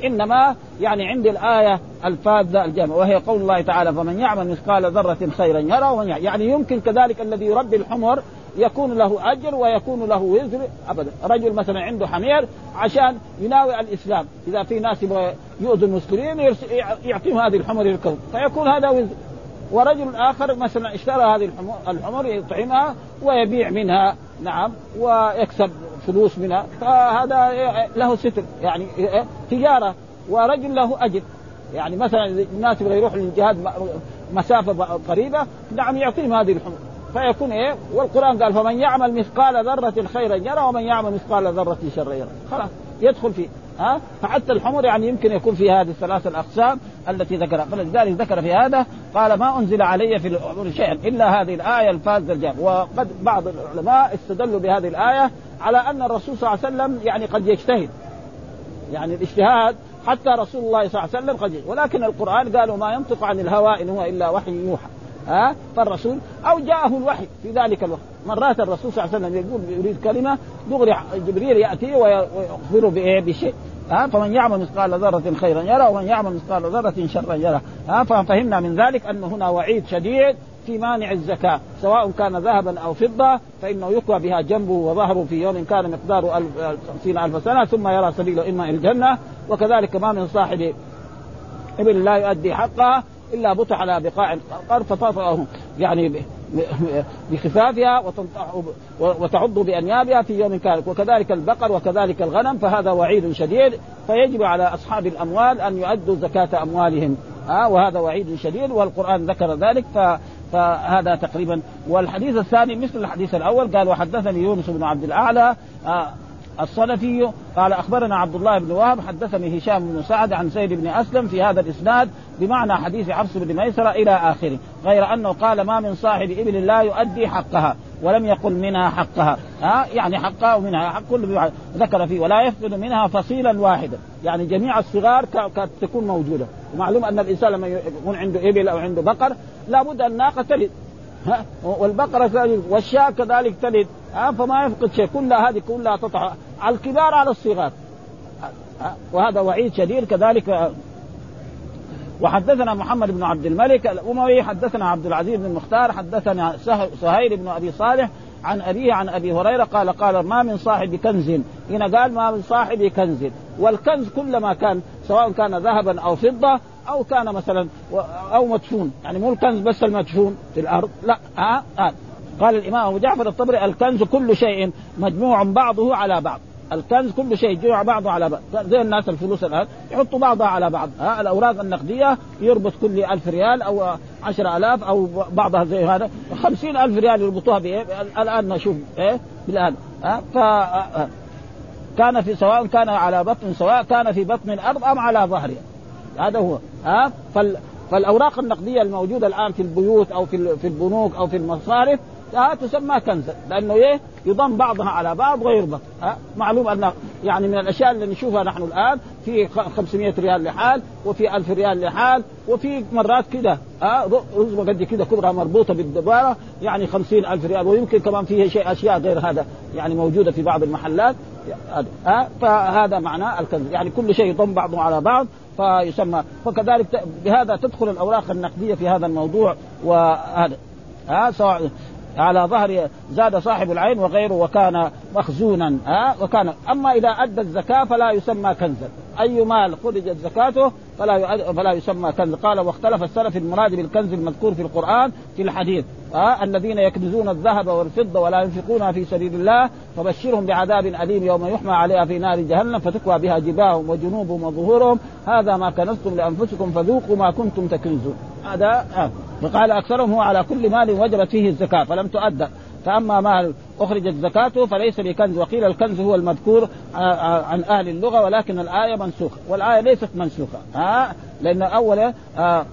إنما 0.04 0.56
يعني 0.82 1.08
عندي 1.08 1.30
الآية 1.30 1.80
الفاذة 2.06 2.66
الجامعة 2.66 2.98
وهي 2.98 3.16
قول 3.16 3.42
الله 3.42 3.62
تعالى 3.62 3.94
فمن 3.94 4.20
يعمل 4.20 4.52
مثقال 4.52 4.92
ذرة 4.92 5.30
خيرا 5.38 5.60
يرى 5.60 5.90
ومن 5.90 6.08
يعني 6.08 6.50
يمكن 6.50 6.80
كذلك 6.80 7.22
الذي 7.22 7.46
يربي 7.46 7.76
الحمر 7.76 8.24
يكون 8.58 8.98
له 8.98 9.32
أجر 9.32 9.56
ويكون 9.56 10.06
له 10.06 10.22
وزر. 10.22 10.60
ابدا، 10.90 11.12
رجل 11.24 11.54
مثلا 11.54 11.80
عنده 11.80 12.08
حمير 12.08 12.48
عشان 12.76 13.18
يناوي 13.40 13.80
الإسلام، 13.80 14.26
إذا 14.48 14.64
في 14.64 14.80
ناس 14.80 15.04
يبغى 15.04 15.34
يؤذوا 15.62 15.88
المسلمين 15.88 16.56
يعطيهم 17.06 17.38
هذه 17.38 17.56
الحمر 17.56 17.86
يركض، 17.86 18.18
فيكون 18.32 18.68
هذا 18.68 18.90
وزر. 18.90 19.16
ورجل 19.72 20.16
آخر 20.16 20.56
مثلا 20.56 20.96
اشترى 20.96 21.24
هذه 21.24 21.50
الحمر, 21.88 22.26
يطعمها 22.26 22.96
ويبيع 23.24 23.70
منها. 23.70 24.16
نعم. 24.44 24.72
ويكسب 25.00 25.72
فلوس 26.08 26.38
منها. 26.38 26.66
فهذا 26.82 27.52
له 27.96 28.16
ستر. 28.16 28.44
يعني 28.62 28.86
تجارة. 29.52 29.96
ورجل 30.30 30.76
له 30.76 31.06
أجر. 31.06 31.22
يعني 31.74 31.98
مثلا 31.98 32.26
الناس 32.26 32.82
يبغى 32.82 32.98
يروح 32.98 33.16
للجهاد 33.16 33.72
مسافة 34.34 35.00
قريبة. 35.08 35.46
نعم 35.76 35.98
يعطيهم 35.98 36.34
هذه 36.34 36.52
الحمر. 36.52 36.78
فيكون 37.14 37.52
إيه؟ 37.52 37.76
والقرآن 37.94 38.44
قال 38.44 38.54
فمن 38.54 38.80
يعمل 38.80 39.14
مثقال 39.14 39.66
ذرة 39.66 40.08
خيرا 40.14 40.36
يرى 40.36 40.62
ومن 40.62 40.82
يعمل 40.82 41.14
مثقال 41.14 41.54
ذرة 41.54 41.78
شرا 41.96 42.14
يرى 42.14 42.30
خلاص 42.52 42.70
يدخل 43.02 43.34
فيه 43.34 43.48
ها؟ 43.80 44.02
فحتى 44.22 44.52
الحمر 44.52 44.86
يعني 44.86 45.08
يمكن 45.08 45.32
يكون 45.32 45.56
في 45.56 45.72
هذه 45.72 45.90
الثلاث 45.90 46.28
الأقسام 46.28 46.80
التي 47.10 47.36
ذكرها. 47.36 47.66
فلذلك 47.66 48.22
ذكر 48.22 48.42
في 48.42 48.54
هذا 48.54 48.86
قال 49.16 49.34
ما 49.34 49.60
أنزل 49.60 49.82
علي 49.82 50.20
في 50.20 50.28
الأمور 50.28 50.72
شيئا 50.72 50.94
إلا 50.94 51.42
هذه 51.42 51.54
الآية 51.56 51.90
الفاذة 51.90 52.32
الجامع 52.32 52.60
وقد 52.60 53.08
بعض 53.22 53.44
العلماء 53.48 54.16
استدلوا 54.16 54.60
بهذه 54.60 54.88
الآية 54.88 55.32
على 55.62 55.78
أن 55.78 56.02
الرسول 56.02 56.38
صلى 56.38 56.54
الله 56.54 56.66
عليه 56.66 56.76
وسلم 56.76 57.00
يعني 57.04 57.26
قد 57.26 57.48
يجتهد. 57.48 57.90
يعني 58.92 59.16
الاجتهاد 59.16 59.76
حتى 60.08 60.30
رسول 60.30 60.64
الله 60.64 60.88
صلى 60.88 61.04
الله 61.04 61.10
عليه 61.16 61.26
وسلم 61.26 61.38
قد. 61.38 61.64
ولكن 61.68 62.04
القرآن 62.04 62.58
قالوا 62.58 62.78
ما 62.78 62.94
ينطق 62.94 63.24
عن 63.24 63.40
الهوى 63.40 63.82
إن 63.82 63.90
هو 63.90 64.04
إلا 64.04 64.30
وحي 64.30 64.52
يوحى. 64.52 64.88
ها 65.28 65.56
فالرسول 65.76 66.18
أو 66.46 66.60
جاءه 66.60 66.98
الوحي 66.98 67.28
في 67.44 67.52
ذلك 67.52 67.84
الوقت. 67.84 68.02
مرات 68.28 68.60
الرسول 68.60 68.94
صلى 68.94 69.06
الله 69.06 69.16
عليه 69.16 69.26
وسلم 69.28 69.48
يقول 69.48 69.80
يريد 69.80 69.98
كلمة 70.04 70.38
دغري 70.70 70.96
جبريل 71.28 71.58
يأتي 71.58 71.96
ويخبره 71.96 72.90
بإيه 72.90 73.22
بشيء. 73.22 73.54
ها 73.90 74.08
فمن 74.08 74.34
يعمل 74.34 74.60
مثقال 74.60 75.00
ذرة 75.00 75.34
خيرا 75.36 75.62
يرى 75.62 75.88
ومن 75.88 76.08
يعمل 76.08 76.36
مثقال 76.36 76.64
ذرة 76.64 77.08
شرا 77.08 77.34
يرى. 77.34 77.62
ها 77.90 78.04
ففهمنا 78.04 78.60
من 78.60 78.76
ذلك 78.76 79.06
أن 79.06 79.24
هنا 79.24 79.50
وعيد 79.50 79.88
شديد 79.88 80.36
في 80.66 80.78
مانع 80.78 81.12
الزكاة. 81.12 81.60
سواء 81.82 82.12
كان 82.12 82.38
ذهبا 82.38 82.80
أو 82.80 82.94
فضة 82.94 83.40
فإنه 83.62 83.92
يكوى 83.92 84.20
بها 84.20 84.42
جنبه 84.42 84.72
وظهره 84.72 85.26
في 85.30 85.42
يوم 85.42 85.64
كان 85.64 85.92
مقداره 85.92 86.44
خمسين 86.88 87.18
ألف 87.18 87.44
سنة 87.44 87.66
ثم 87.66 87.88
يرى 87.88 88.12
سبيله 88.12 88.50
إما 88.50 88.64
إلى 88.64 88.78
الجنة 88.78 89.18
وكذلك 89.50 89.96
ما 89.96 90.12
من 90.12 90.28
صاحب 90.28 90.74
ابن 91.80 92.04
لا 92.04 92.16
يؤدي 92.16 92.54
حقها 92.56 93.04
إلا 93.34 93.54
بطح 93.54 93.82
على 93.82 94.00
بقاع 94.00 94.38
الأرض 94.66 94.86
فتطأه 94.86 95.46
يعني 95.80 96.24
بخفافها 97.32 98.04
وتعض 99.00 99.60
بأنيابها 99.60 100.22
في 100.22 100.40
يوم 100.40 100.58
كان. 100.58 100.84
وكذلك 100.88 101.32
البقر 101.32 101.72
وكذلك 101.72 102.22
الغنم 102.22 102.58
فهذا 102.58 102.92
وعيد 102.92 103.32
شديد. 103.32 103.74
فيجب 104.08 104.44
على 104.44 104.64
أصحاب 104.64 105.08
الأموال 105.08 105.62
أن 105.62 105.78
يؤدوا 105.78 106.16
زكاة 106.16 106.64
أموالهم. 106.64 107.18
ها 107.48 107.68
وهذا 107.68 108.00
وعيد 108.00 108.36
شديد 108.36 108.72
والقرآن 108.72 109.26
ذكر 109.26 109.54
ذلك 109.54 109.86
ف 109.96 110.20
فهذا 110.52 111.16
تقريبا. 111.16 111.62
والحديث 111.90 112.38
الثاني 112.38 112.76
مثل 112.76 113.00
الحديث 113.00 113.36
الأول 113.36 113.78
قال 113.78 113.88
وحدثني 113.88 114.40
يونس 114.40 114.70
بن 114.70 114.84
عبد 114.84 115.04
الأعلى 115.04 115.56
آه 115.88 116.10
الصنفي 116.62 117.30
قال 117.56 117.74
أخبرنا 117.74 118.16
عبد 118.16 118.36
الله 118.36 118.60
بن 118.60 118.72
وهب 118.72 119.00
حدثني 119.02 119.58
هشام 119.58 119.80
بن 119.80 120.04
سعد 120.04 120.34
عن 120.34 120.50
زيد 120.50 120.74
بن 120.74 120.88
أسلم 120.88 121.28
في 121.28 121.44
هذا 121.44 121.62
الإسناد 121.62 122.10
بمعنى 122.40 122.74
حديث 122.74 123.10
عبس 123.10 123.38
بن 123.38 123.56
ميسرة 123.56 123.90
إلى 123.90 124.12
آخره 124.12 124.58
غير 124.86 125.14
أنه 125.14 125.30
قال 125.30 125.62
ما 125.62 125.80
من 125.80 125.96
صاحب 125.96 126.32
إبل 126.32 126.66
لا 126.66 126.82
يؤدي 126.82 127.28
حقها 127.28 127.76
ولم 128.04 128.26
يقل 128.26 128.54
منها 128.54 128.90
حقها. 128.90 129.38
ها؟ 129.62 129.86
يعني 129.94 130.20
حقها 130.20 130.56
ومنها 130.56 130.90
حق 130.90 131.04
كل 131.10 131.40
ذكر 131.78 132.08
فيه 132.08 132.20
ولا 132.20 132.42
يفقد 132.42 132.74
منها 132.74 133.08
فصيلا 133.08 133.60
واحدا. 133.60 133.98
يعني 134.24 134.46
جميع 134.46 134.80
الصغار 134.80 135.26
كانت 135.26 135.70
تكون 135.82 136.08
موجودة. 136.08 136.46
ومعلوم 136.74 137.06
أن 137.06 137.20
الإنسان 137.20 137.52
لما 137.52 137.68
يكون 137.68 138.16
عنده 138.16 138.50
إبل 138.50 138.68
أو 138.68 138.78
عنده 138.78 139.02
بقر 139.02 139.36
لابد 139.68 140.02
الناقه 140.02 140.42
تلد. 140.42 140.70
ها؟ 141.28 141.46
والبقره 141.64 142.28
تلد 142.28 142.64
والشاة 142.70 143.10
كذلك 143.10 143.56
تلد. 143.62 143.88
فما 144.14 144.66
يفقد 144.66 144.94
شيء. 144.94 145.06
كلها 145.06 145.50
هذه 145.50 145.62
كلها 145.68 145.98
تطع. 145.98 146.34
على 146.62 146.76
الكبار 146.76 147.14
على 147.14 147.32
الصغار. 147.32 147.72
وهذا 149.14 149.40
وعيد 149.40 149.74
شديد 149.74 150.06
كذلك. 150.06 150.72
وحدثنا 152.22 152.74
محمد 152.74 153.12
بن 153.12 153.24
عبد 153.24 153.46
الملك 153.46 153.88
الأموي 153.88 154.44
حدثنا 154.44 154.90
عبد 154.90 155.06
العزيز 155.06 155.40
بن 155.40 155.46
المختار 155.46 155.92
حدثنا 155.92 156.58
سهيل 157.02 157.38
بن 157.38 157.48
أبي 157.48 157.72
صالح 157.72 158.10
عن 158.44 158.62
أبيه 158.62 158.94
عن 158.94 159.10
أبي 159.10 159.34
هريرة 159.34 159.64
قال 159.64 159.90
قال 159.90 160.28
ما 160.28 160.44
من 160.44 160.58
صاحب 160.58 160.96
كنز. 160.96 161.32
هنا 161.70 162.00
قال 162.00 162.14
ما 162.14 162.32
من 162.32 162.42
صاحب 162.42 162.84
كنز. 162.84 163.26
والكنز 163.60 164.10
كلما 164.10 164.54
كان 164.54 164.82
سواء 165.08 165.32
كان 165.32 165.56
ذهبا 165.56 166.02
أو 166.02 166.16
فضة 166.16 166.60
أو 166.90 167.04
كان 167.04 167.26
مثلا 167.26 167.68
أو 168.34 168.46
مدفون. 168.46 168.94
يعني 169.04 169.20
مو 169.20 169.34
الكنز 169.34 169.60
بس 169.60 169.84
المدفون 169.84 170.38
في 170.54 170.60
الأرض 170.60 170.90
لا 171.04 171.18
ها, 171.38 171.64
ها. 171.80 171.94
قال 172.42 172.56
الإمام 172.56 172.88
أبو 172.88 172.98
جعفر 172.98 173.28
الطبري 173.28 173.66
الكنز 173.66 174.04
كل 174.04 174.36
شيء 174.36 174.72
مجموع 174.98 175.44
بعضه 175.44 175.96
على 175.96 176.22
بعض. 176.22 176.40
الكنز 176.72 177.12
كل 177.12 177.38
شيء 177.38 177.50
يجمع 177.50 177.84
بعضه 177.84 178.12
على 178.12 178.30
بعض. 178.30 178.42
زي 178.66 178.82
الناس 178.82 179.10
الفلوس 179.10 179.44
الآن 179.44 179.68
يحطوا 179.92 180.20
بعضها 180.20 180.48
على 180.48 180.70
بعض. 180.70 180.90
ها 181.00 181.22
الأوراق 181.22 181.60
النقدية 181.60 182.18
يربط 182.42 182.74
كل 182.82 183.04
ألف 183.04 183.28
ريال 183.28 183.62
أو 183.62 183.84
عشر 184.24 184.58
ألاف 184.58 184.84
أو 184.84 185.08
بعضها 185.32 185.64
زي 185.64 185.86
هذا. 185.86 186.10
خمسين 186.44 186.78
ألف 186.78 186.98
ريال 186.98 187.22
يربطوها 187.22 187.60
بإيه؟ 187.60 187.86
الآن 188.18 188.48
نشوف 188.48 188.76
إيه؟ 188.98 189.20
بالآن. 189.48 189.76
ها 190.04 190.22
ف 190.34 190.38
كان 191.98 192.22
في 192.22 192.36
سواء 192.36 192.66
كان 192.66 192.90
على 192.90 193.24
بطن 193.24 193.54
سواء 193.54 193.84
كان 193.84 194.12
في 194.12 194.24
بطن 194.24 194.50
الأرض 194.50 194.84
أم 194.84 195.00
على 195.00 195.20
ظهرها 195.20 195.62
هذا 196.18 196.40
هو. 196.40 196.58
ها 196.86 197.12
فال 197.36 197.58
فالأوراق 197.92 198.40
النقدية 198.40 198.82
الموجودة 198.82 199.28
الآن 199.28 199.52
في 199.52 199.62
البيوت 199.62 200.12
أو 200.12 200.26
في 200.26 200.58
في 200.58 200.68
البنوك 200.68 201.16
أو 201.16 201.28
في 201.28 201.38
المصارف 201.38 202.00
ها 202.36 202.56
تسمى 202.56 203.00
كنزا 203.00 203.36
لأنه 203.50 203.74
إيه؟ 203.74 204.00
يضم 204.26 204.58
بعضها 204.58 204.90
على 204.90 205.16
بعض 205.16 205.46
ويربط 205.46 205.82
ها؟ 206.02 206.18
معلوم 206.38 206.68
أن 206.68 206.92
يعني 207.24 207.48
من 207.48 207.58
الأشياء 207.58 207.92
اللي 207.92 208.06
نشوفها 208.06 208.44
نحن 208.44 208.64
الآن 208.64 209.00
في 209.26 209.48
500 209.48 210.14
ريال 210.20 210.44
لحال 210.44 210.82
وفي 211.06 211.36
1000 211.36 211.50
ريال 211.50 211.82
لحال 211.82 212.24
وفي 212.48 212.84
مرات 212.94 213.26
كده 213.34 213.58
ها؟ 213.82 214.06
رزمه 214.36 214.62
قد 214.62 214.84
كده 214.84 215.06
كبرى 215.06 215.34
مربوطة 215.34 215.74
بالدبارة 215.74 216.38
يعني 216.62 216.88
50000 216.88 217.46
ريال 217.46 217.68
ويمكن 217.68 218.00
كمان 218.00 218.26
فيها 218.26 218.48
شيء 218.48 218.72
أشياء 218.72 219.00
غير 219.00 219.20
هذا 219.20 219.46
يعني 219.76 219.96
موجودة 219.96 220.32
في 220.32 220.42
بعض 220.42 220.64
المحلات 220.64 221.16
ها؟ 222.06 222.30
فهذا 222.42 223.00
معناه 223.00 223.40
الكنز 223.40 223.72
يعني 223.72 223.90
كل 223.90 224.16
شيء 224.16 224.26
يضم 224.26 224.54
بعضه 224.54 224.82
على 224.82 225.02
بعض 225.02 225.28
فيسمى 225.58 226.24
فكذلك 226.46 227.04
بهذا 227.26 227.56
تدخل 227.56 227.90
الأوراق 227.90 228.32
النقدية 228.32 228.76
في 228.76 228.90
هذا 228.90 229.06
الموضوع 229.06 229.56
وهذا 229.84 230.58
ها؟ 231.10 231.32
سواء 231.32 231.70
على 232.18 232.40
ظهر 232.40 232.90
زاد 233.12 233.38
صاحب 233.38 233.72
العين 233.72 234.00
وغيره 234.00 234.34
وكان 234.34 234.92
مخزونا 235.16 235.78
ها 235.86 236.16
وكان 236.22 236.54
أما 236.70 236.92
إذا 236.92 237.10
أدى 237.10 237.42
الزكاة 237.42 237.84
فلا 237.84 238.12
يسمى 238.12 238.54
كنزا. 238.54 238.90
أي 239.20 239.46
مال 239.46 239.76
خرجت 239.84 240.18
زكاته 240.24 240.72
فلا 241.00 241.38
فلا 241.54 241.72
يسمى 241.72 242.12
كنز 242.12 242.36
قال 242.36 242.60
واختلف 242.60 243.04
السلف 243.04 243.38
المراد 243.38 243.76
بالكنز 243.76 244.14
المذكور 244.14 244.54
في 244.54 244.62
القرآن 244.62 245.12
في 245.36 245.42
الحديث 245.42 245.86
آه 246.16 246.44
الذين 246.44 246.78
يكنزون 246.78 247.30
الذهب 247.30 247.68
والفضة 247.68 248.20
ولا 248.20 248.42
ينفقونها 248.42 248.92
في 248.92 249.06
سبيل 249.06 249.34
الله 249.34 249.70
فبشرهم 249.98 250.46
بعذاب 250.46 250.86
أليم 250.86 251.24
يوم 251.24 251.48
يحمى 251.48 251.72
عليها 251.72 252.06
في 252.06 252.20
نار 252.20 252.40
جهنم 252.40 252.80
فتكوى 252.80 253.20
بها 253.20 253.40
جباههم 253.40 253.90
وجنوبهم 253.90 254.44
وظهورهم. 254.44 255.00
هذا 255.28 255.58
ما 255.58 255.70
كنزتم 255.70 256.16
لأنفسكم 256.16 256.72
فذوقوا 256.72 257.16
ما 257.16 257.32
كنتم 257.32 257.68
تكنزون. 257.68 258.16
هذا 258.46 258.86
آه. 258.96 259.10
وقال 259.42 259.72
أكثرهم 259.72 260.14
هو 260.14 260.22
على 260.22 260.44
كل 260.44 260.70
مال 260.70 260.90
وجبت 260.92 261.30
فيه 261.30 261.50
الزكاة 261.50 261.84
فلم 261.84 262.08
تؤدى. 262.08 262.48
فأما 262.86 263.22
مال 263.22 263.54
أخرجت 263.80 264.16
زكاته 264.16 264.66
فليس 264.66 265.00
بكنز 265.00 265.38
وقيل 265.38 265.64
الكنز 265.64 266.00
هو 266.00 266.16
المذكور 266.16 266.64
آه، 266.96 266.98
آه، 266.98 267.46
عن 267.46 267.64
أهل 267.64 267.90
اللغة 267.90 268.22
ولكن 268.22 268.60
الآية 268.60 268.96
منسوخة 268.96 269.38
والآية 269.50 269.80
ليست 269.82 270.10
منسوخة. 270.16 270.58
ها؟ 270.76 271.16
لأن 271.42 271.62
اولا 271.62 272.14
آه، 272.38 272.66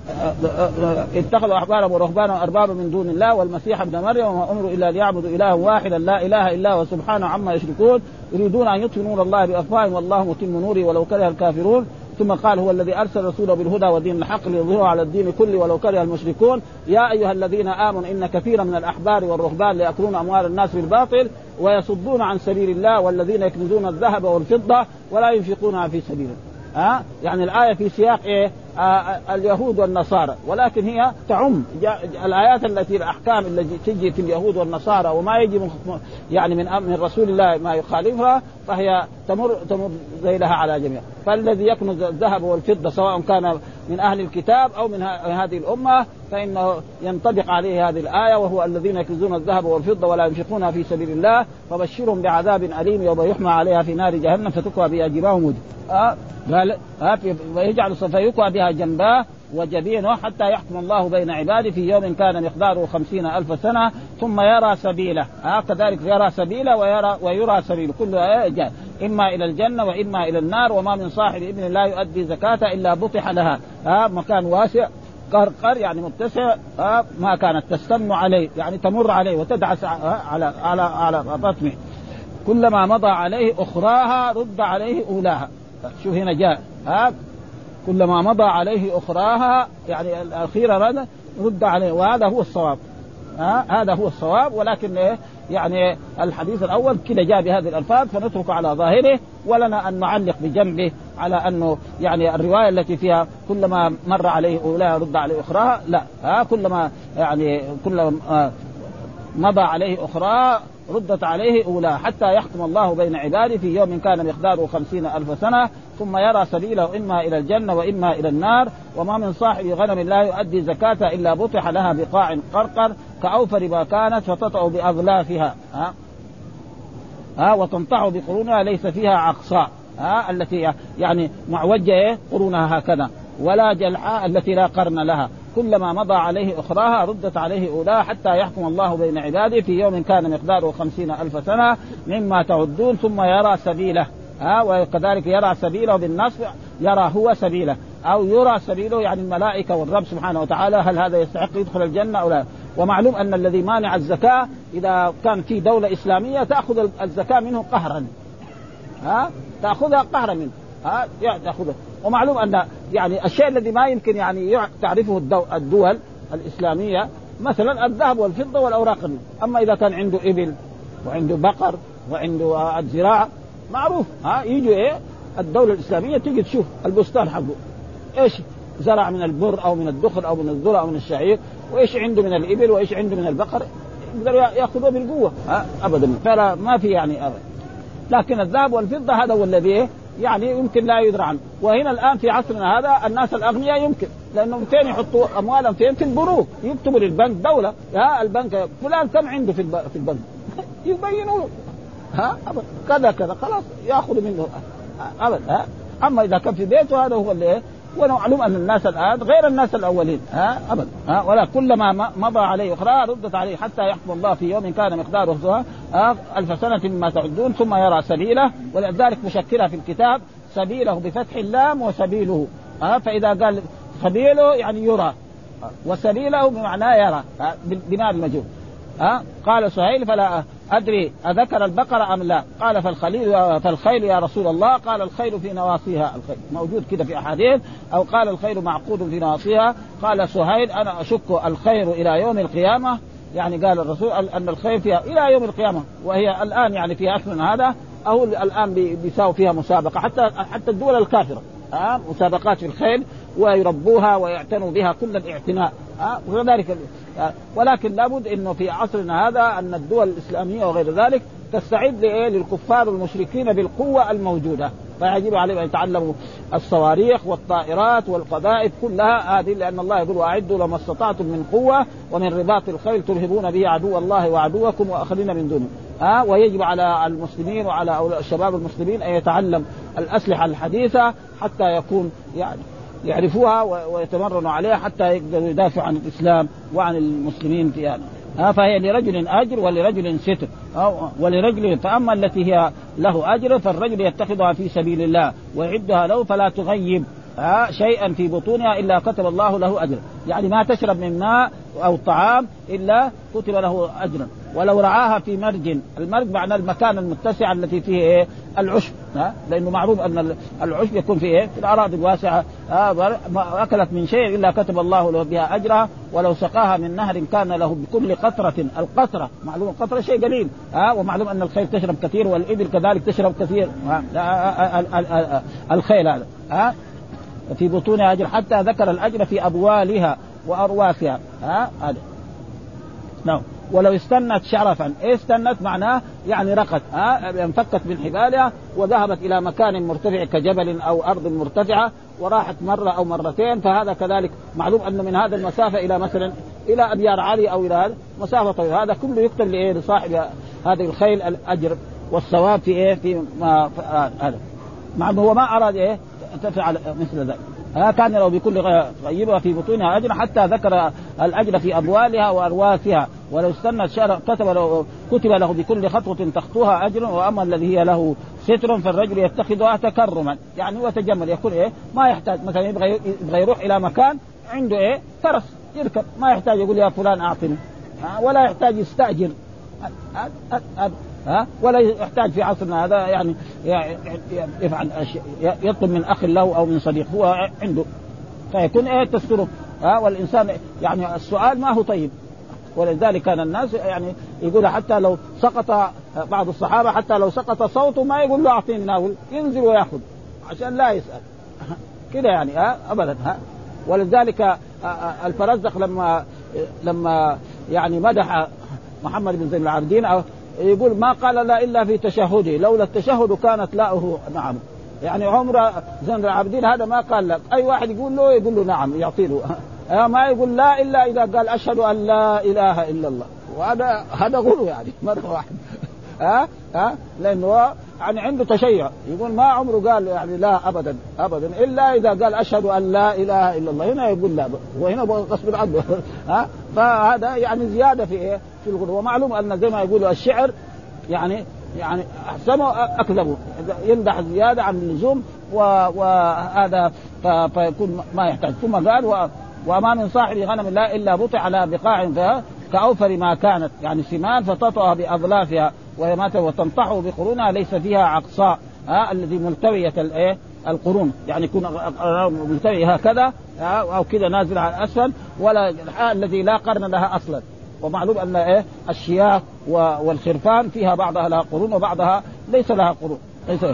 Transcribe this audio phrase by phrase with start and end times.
[1.14, 5.52] اتخذوا أحبارهم ورهبانهم أربابا من دون الله والمسيح ابن مريم وما امروا إلا ليعبدوا إلها
[5.52, 8.00] واحدا لا إله إلا هو سبحانه عما يشركون
[8.32, 11.86] يريدون أن يطفئوا نور الله بأفواههم والله متم نوره ولو كره الكافرون.
[12.18, 16.02] ثم قال هو الذي أرسل رسوله بالهدى ودين الحق ليظهره على الدين كله ولو كره
[16.02, 16.62] المشركون.
[16.86, 22.38] يا أيها الذين آمنوا إن كثيرا من الأحبار والرهبان ليأكلون أموال الناس بالباطل ويصدون عن
[22.38, 26.36] سبيل الله والذين يكنزون الذهب والفضة ولا ينفقونها في سبيل الله.
[26.74, 28.50] ها؟ يعني الآية في سياق إيه؟
[29.30, 30.36] اليهود والنصارى.
[30.46, 31.64] ولكن هي تعم.
[32.24, 35.70] الآيات التي الأحكام التي تجي في اليهود والنصارى وما يجي من
[36.30, 39.90] يعني من من رسول الله ما يخالفها فهي تمر تمر
[40.22, 41.00] ذيلها على جميع.
[41.26, 43.58] فالذي يكنز الذهب والفضة سواء كان
[43.88, 49.34] من أهل الكتاب أو من هذه الأمة فإنه ينطبق عليه هذه الآية وهو الذين يكنزون
[49.34, 54.16] الذهب والفضة ولا ينفقونها في سبيل الله فبشرهم بعذاب أليم يوم يحمى عليها في نار
[54.16, 55.54] جهنم فتكوى بها جباههم
[55.90, 56.16] آه
[56.52, 57.18] قال آه
[57.54, 63.26] ويجعل فيكوى بها جنباه وجبينه حتى يحكم الله بين عباده في يوم كان مقداره خمسين
[63.26, 65.26] ألف سنة ثم يرى سبيله.
[65.44, 67.94] آه كذلك يرى سبيله ويرى ويرى سبيله.
[67.98, 68.14] كل
[69.02, 73.28] إما إلى الجنة وإما إلى النار وما من صاحب ابن لا يؤدي زكاة إلا بطح
[73.28, 73.60] لها.
[73.86, 74.88] آه مكان واسع
[75.32, 81.22] قرقر يعني متسع آه ما كانت تستم عليه يعني تمر عليه وتدعس على على على
[81.22, 81.72] بطنه.
[82.46, 85.48] كلما مضى عليه أخراها رد عليه أولاها.
[86.04, 87.12] شوف هنا جاء؟ ها
[87.88, 91.06] كلما مضى عليه أخراها يعني الأخيرة
[91.40, 92.78] رد عليه وهذا هو الصواب.
[93.38, 95.18] ها؟ هذا هو الصواب ولكن إيه؟
[95.50, 101.36] يعني الحديث الأول كذا جاء بهذه الألفاظ فنترك على ظاهره ولنا أن نعلق بجنبه على
[101.36, 106.02] أنه يعني الرواية التي فيها كلما مر عليه اولى رد عليه أخراها لا.
[106.22, 108.52] ها؟ كلما يعني كلما
[109.36, 110.60] مضى عليه أخرى
[110.94, 115.70] ردت عليه أولى حتى يحكم الله بين عباده في يوم كان مقداره خمسين ألف سنة
[115.98, 120.62] ثم يرى سبيله إما إلى الجنة وإما إلى النار وما من صاحب غنم لا يؤدي
[120.62, 125.54] زكاة إلا بطح لها بقاع قرقر كأوفر ما كانت فتطأ بأغلافها.
[125.74, 125.94] ها؟
[127.38, 129.70] ها؟ وتنطع بقرونها ليس فيها عقصاء.
[129.98, 133.10] ها؟ التي يعني معوجة قرونها هكذا.
[133.40, 135.28] ولا جلحاء التي لا قرن لها.
[135.62, 140.30] كلما مضى عليه أخراها ردت عليه أولاها حتى يحكم الله بين عباده في يوم كان
[140.30, 144.06] مقداره خمسين ألف سنة مما تعدون ثم يرى سبيله.
[144.40, 146.40] ها وكذلك يرى سبيله بالنصب
[146.80, 147.76] يرى هو سبيله.
[148.04, 152.44] أو يرى سبيله يعني الملائكة والرب سبحانه وتعالى هل هذا يستحق يدخل الجنة أو لا؟
[152.76, 158.06] ومعلوم أن الذي مانع الزكاة إذا كان في دولة إسلامية تأخذ الزكاة منه قهرا.
[159.04, 159.30] ها
[159.62, 160.50] تأخذها قهرا منه.
[160.84, 161.08] ها
[161.44, 161.74] تاخذها
[162.04, 162.62] ومعلوم أن
[162.92, 165.18] يعني الشيء الذي ما يمكن يعني تعرفه
[165.52, 165.98] الدول
[166.34, 167.08] الإسلامية
[167.40, 169.10] مثلا الذهب والفضة والأوراق.
[169.42, 170.54] أما إذا كان عنده إبل
[171.06, 171.74] وعنده بقر
[172.10, 173.28] وعنده زراعه
[173.72, 174.06] معروف.
[174.24, 175.00] ها يجوا إيه؟
[175.38, 177.54] الدولة الإسلامية تيجي تشوف البستان حقه.
[178.18, 178.40] إيش
[178.80, 181.38] زرع من البر أو من الدخن أو من الذرة أو من الشعير؟
[181.72, 183.62] وإيش عنده من الإبل؟ وإيش عنده من البقر؟
[184.16, 185.32] يقدروا ياخذوه بالقوة.
[185.48, 186.14] ها ابدا.
[186.24, 187.40] فلا ما في يعني ابدا
[188.10, 189.88] لكن الذهب والفضة هذا هو الذي إيه؟
[190.20, 191.38] يعني يمكن لا يدرى عنه.
[191.62, 196.48] وهنا الآن في عصرنا هذا الناس الأغنياء يمكن لأنهم فين يحطوا أموالهم؟ فين في البنوك
[196.62, 197.74] يكتبوا للبنك دولة.
[197.94, 199.62] ها البنك فلان كم عنده في
[199.92, 200.18] في البنك؟
[200.86, 201.46] يبينوا
[202.14, 202.38] ها
[202.88, 203.36] كذا كذا.
[203.42, 204.46] خلاص ياخذ منه.
[205.20, 205.66] ابدا ها.
[206.06, 207.62] أما إذا كان في بيته هذا هو اللي
[208.00, 213.04] ونعلم ان الناس الان غير الناس الاولين ها؟ ابدا ها؟ ولا كلما مضى عليه أخرى
[213.12, 215.64] ردت عليه حتى يحكم الله في يوم كان مقداره
[216.36, 220.20] ألف سنة مما تعدون ثم يرى سبيله ولذلك مشكلها في الكتاب
[220.54, 222.46] سبيله بفتح اللام وسبيله
[222.82, 223.62] ها؟ فإذا قال
[224.02, 225.14] سبيله يعني يرى
[225.86, 227.22] وسبيله بمعنى يرى
[227.64, 228.44] بناء المجهول
[229.00, 230.42] ها؟ قال سهيل فلا
[230.72, 236.16] أدري أذكر البقرة أم لا؟ قال فالخليل فالخيل يا رسول الله قال الخيل في نواصيها.
[236.16, 237.60] الخيل موجود كده في أحاديث.
[237.94, 239.74] أو قال الخيل معقود في نواصيها.
[240.02, 242.98] قال سهيل أنا أشك الخير إلى يوم القيامة.
[243.34, 245.84] يعني قال الرسول أن الخير فيها إلى يوم القيامة.
[246.04, 247.74] وهي الآن يعني في اخرنا هذا.
[248.06, 250.00] أو الآن بيساوي فيها مسابقة.
[250.00, 251.42] حتى حتى الدول الكافرة.
[251.72, 253.04] ها؟ مسابقات في الخيل.
[253.38, 255.72] ويربوها ويعتنوا بها كل الاعتناء.
[256.00, 256.78] ها وكذلك
[257.56, 261.22] ولكن لابد انه في عصرنا هذا أن الدول الإسلامية وغير ذلك
[261.52, 264.70] تستعد لإيه؟ للكفار المشركين بالقوة الموجودة.
[264.98, 266.12] فيجب عليهم أن يتعلموا
[266.54, 272.68] الصواريخ والطائرات والقذائف كلها هذه لأن الله يقول واعدوا لما استطعتم من قوة ومن رباط
[272.68, 275.68] الخيل ترهبون به عدو الله وعدوكم وأخرين من دونه.
[276.00, 279.64] ها ويجب على المسلمين وعلى الشباب المسلمين أن يتعلم
[279.98, 282.60] الأسلحة الحديثة حتى يكون يعني
[283.04, 288.02] يعرفوها ويتمرنوا عليها حتى يقدروا يدافعوا عن الإسلام وعن المسلمين في هذا
[288.38, 290.48] ها فهي لرجل أجر ولرجل ستر.
[291.20, 297.04] ولرجل فاما التي هي له أجر فالرجل يتخذها في سبيل الله ويعدها له فلا تغيب
[297.70, 301.50] شيئا في بطونها إلا كتب الله له اجرا، يعني ما تشرب من ماء
[301.84, 307.80] أو طعام إلا كتب له اجرا، ولو رعاها في مرج، المرج معنى المكان المتسع التي
[307.80, 308.26] فيه إيه؟
[308.58, 312.44] العشب، ها؟ لأنه معروف أن العشب يكون فيه إيه؟ في الأراضي الواسعة،
[313.30, 317.48] ما أكلت من شيء إلا كتب الله له بها أجرها، ولو سقاها من نهر كان
[317.48, 322.66] له بكل قطرة، القطرة، معلوم القطرة شيء قليل، ها؟ ومعلوم أن الخيل تشرب كثير والإبل
[322.66, 323.68] كذلك تشرب كثير،؟
[325.72, 326.74] الخيل هذا، ها؟
[327.58, 331.98] في بطونها اجر حتى ذكر الأجر في أبوالها وارواسها ها هذا
[333.24, 333.40] نعم
[333.72, 334.94] ولو استنت شرفا.
[335.02, 341.04] إيه استنت؟ معناه يعني رقت ها؟ انفكت من حبالها وذهبت إلى مكان مرتفع كجبل أو
[341.04, 346.32] أرض مرتفعة وراحت مرة أو مرتين فهذا كذلك معلوم انه من هذا المسافة إلى مثلا
[346.68, 348.82] إلى أبيار علي أو إلى هذا مسافة طويلة.
[348.82, 350.12] هذا كله يكتب لإيه؟ لصاحب
[350.66, 351.76] هذه الخيل الأجر
[352.10, 353.70] والثواب في إيه؟ في ما
[354.20, 354.38] هذا.
[354.98, 355.98] مع هو ما أراد إيه؟
[356.42, 357.38] تفعل مثل ذلك.
[357.76, 360.92] ها كان له بكل طيبها في بطونها اجر حتى ذكر
[361.22, 363.08] الاجر في أبوالها وأرواثها.
[363.32, 368.16] ولو استنى شهر كتب له كتب له بكل خطوة تخطوها اجر وأما الذي هي له
[368.42, 370.36] ستر فالرجل يتخذها تكرما.
[370.56, 371.28] يعني هو تجمل.
[371.28, 372.44] يكون إيه؟ ما يحتاج.
[372.44, 374.18] مثلا يبغى يبغى يروح إلى مكان
[374.50, 375.42] عنده إيه؟ فرس
[375.76, 376.04] يركب.
[376.18, 376.58] ما يحتاج.
[376.58, 377.56] يقول يا فلان أعطني.
[378.22, 379.30] ولا يحتاج يستأجر.
[381.28, 383.34] ها؟ ولا يحتاج في عصرنا هذا يعني
[384.60, 384.90] يفعل
[385.42, 387.84] يطلب من أخ له أو من صديق هو عنده.
[388.52, 389.48] فيكون إيه تستره
[389.82, 390.50] ها؟ والإنسان
[390.82, 392.10] يعني السؤال ما هو طيب.
[392.76, 395.92] ولذلك كان الناس يعني يقول حتى لو سقط
[396.30, 399.98] بعض الصحابة حتى لو سقط صوته ما يقول له أعطيني ناول ينزل ويأخذ
[400.50, 401.20] عشان لا يسأل.
[402.14, 403.38] كده يعني ها؟ ابدا ها؟
[403.86, 404.58] ولذلك
[405.24, 406.24] الفرزدق لما
[406.84, 407.38] لما
[407.70, 408.48] يعني مدح
[409.04, 410.04] محمد بن زين العابدين
[410.60, 414.56] يقول ما قال لا إلا في تشهده لولا التشهد كانت لاؤه نعم.
[415.02, 415.72] يعني عمر
[416.06, 419.42] زين العابدين هذا ما قال لك أي واحد يقول له يقول له نعم يعطي له
[420.06, 423.26] ما يقول لا إلا إذا قال أشهد أن لا إله إلا الله.
[423.56, 425.56] وهذا هذا غلو يعني مرة واحدة.
[426.20, 428.90] ها؟ ها؟ لأنه يعني عنده تشيع.
[429.08, 433.58] يقول ما عمره قال يعني لا ابدا ابدا إلا إذا قال أشهد أن لا إله
[433.58, 433.92] إلا الله.
[433.92, 434.48] هنا يقول لا
[434.78, 435.82] وهنا غصب عنه.
[436.28, 440.50] ها؟ فهذا يعني زيادة في إيه؟ في الغلو ومعلوم أن زي ما يقولوا الشعر
[441.10, 441.44] يعني
[441.78, 443.36] يعني احسنوا اكذبوا
[443.84, 446.92] يمدح زيادة عن اللزوم وهذا
[447.54, 448.52] فيكون ما يحتاج.
[448.62, 449.28] ثم قال و
[449.66, 452.10] وما من صاحب غنم لا إلا بطع على بقاع
[452.72, 453.70] كأوفر ما كانت.
[453.82, 455.72] يعني سمان فتطأ بأظلافها.
[455.98, 460.38] وهي مات وتنطحه بقرونها ليس فيها عقصاء ها الذي ملتوية الايه
[460.68, 461.12] القرون.
[461.28, 461.66] يعني يكون
[462.50, 465.74] ملتوي هكذا أو كذا نازل على اسفل ولا
[466.12, 467.42] الذي لا قرن لها أصلا.
[467.82, 473.18] ومعلوم أن إيه الشياه والخرفان فيها بعضها لها قرون وبعضها ليس لها قرون.
[473.48, 473.64] ليس.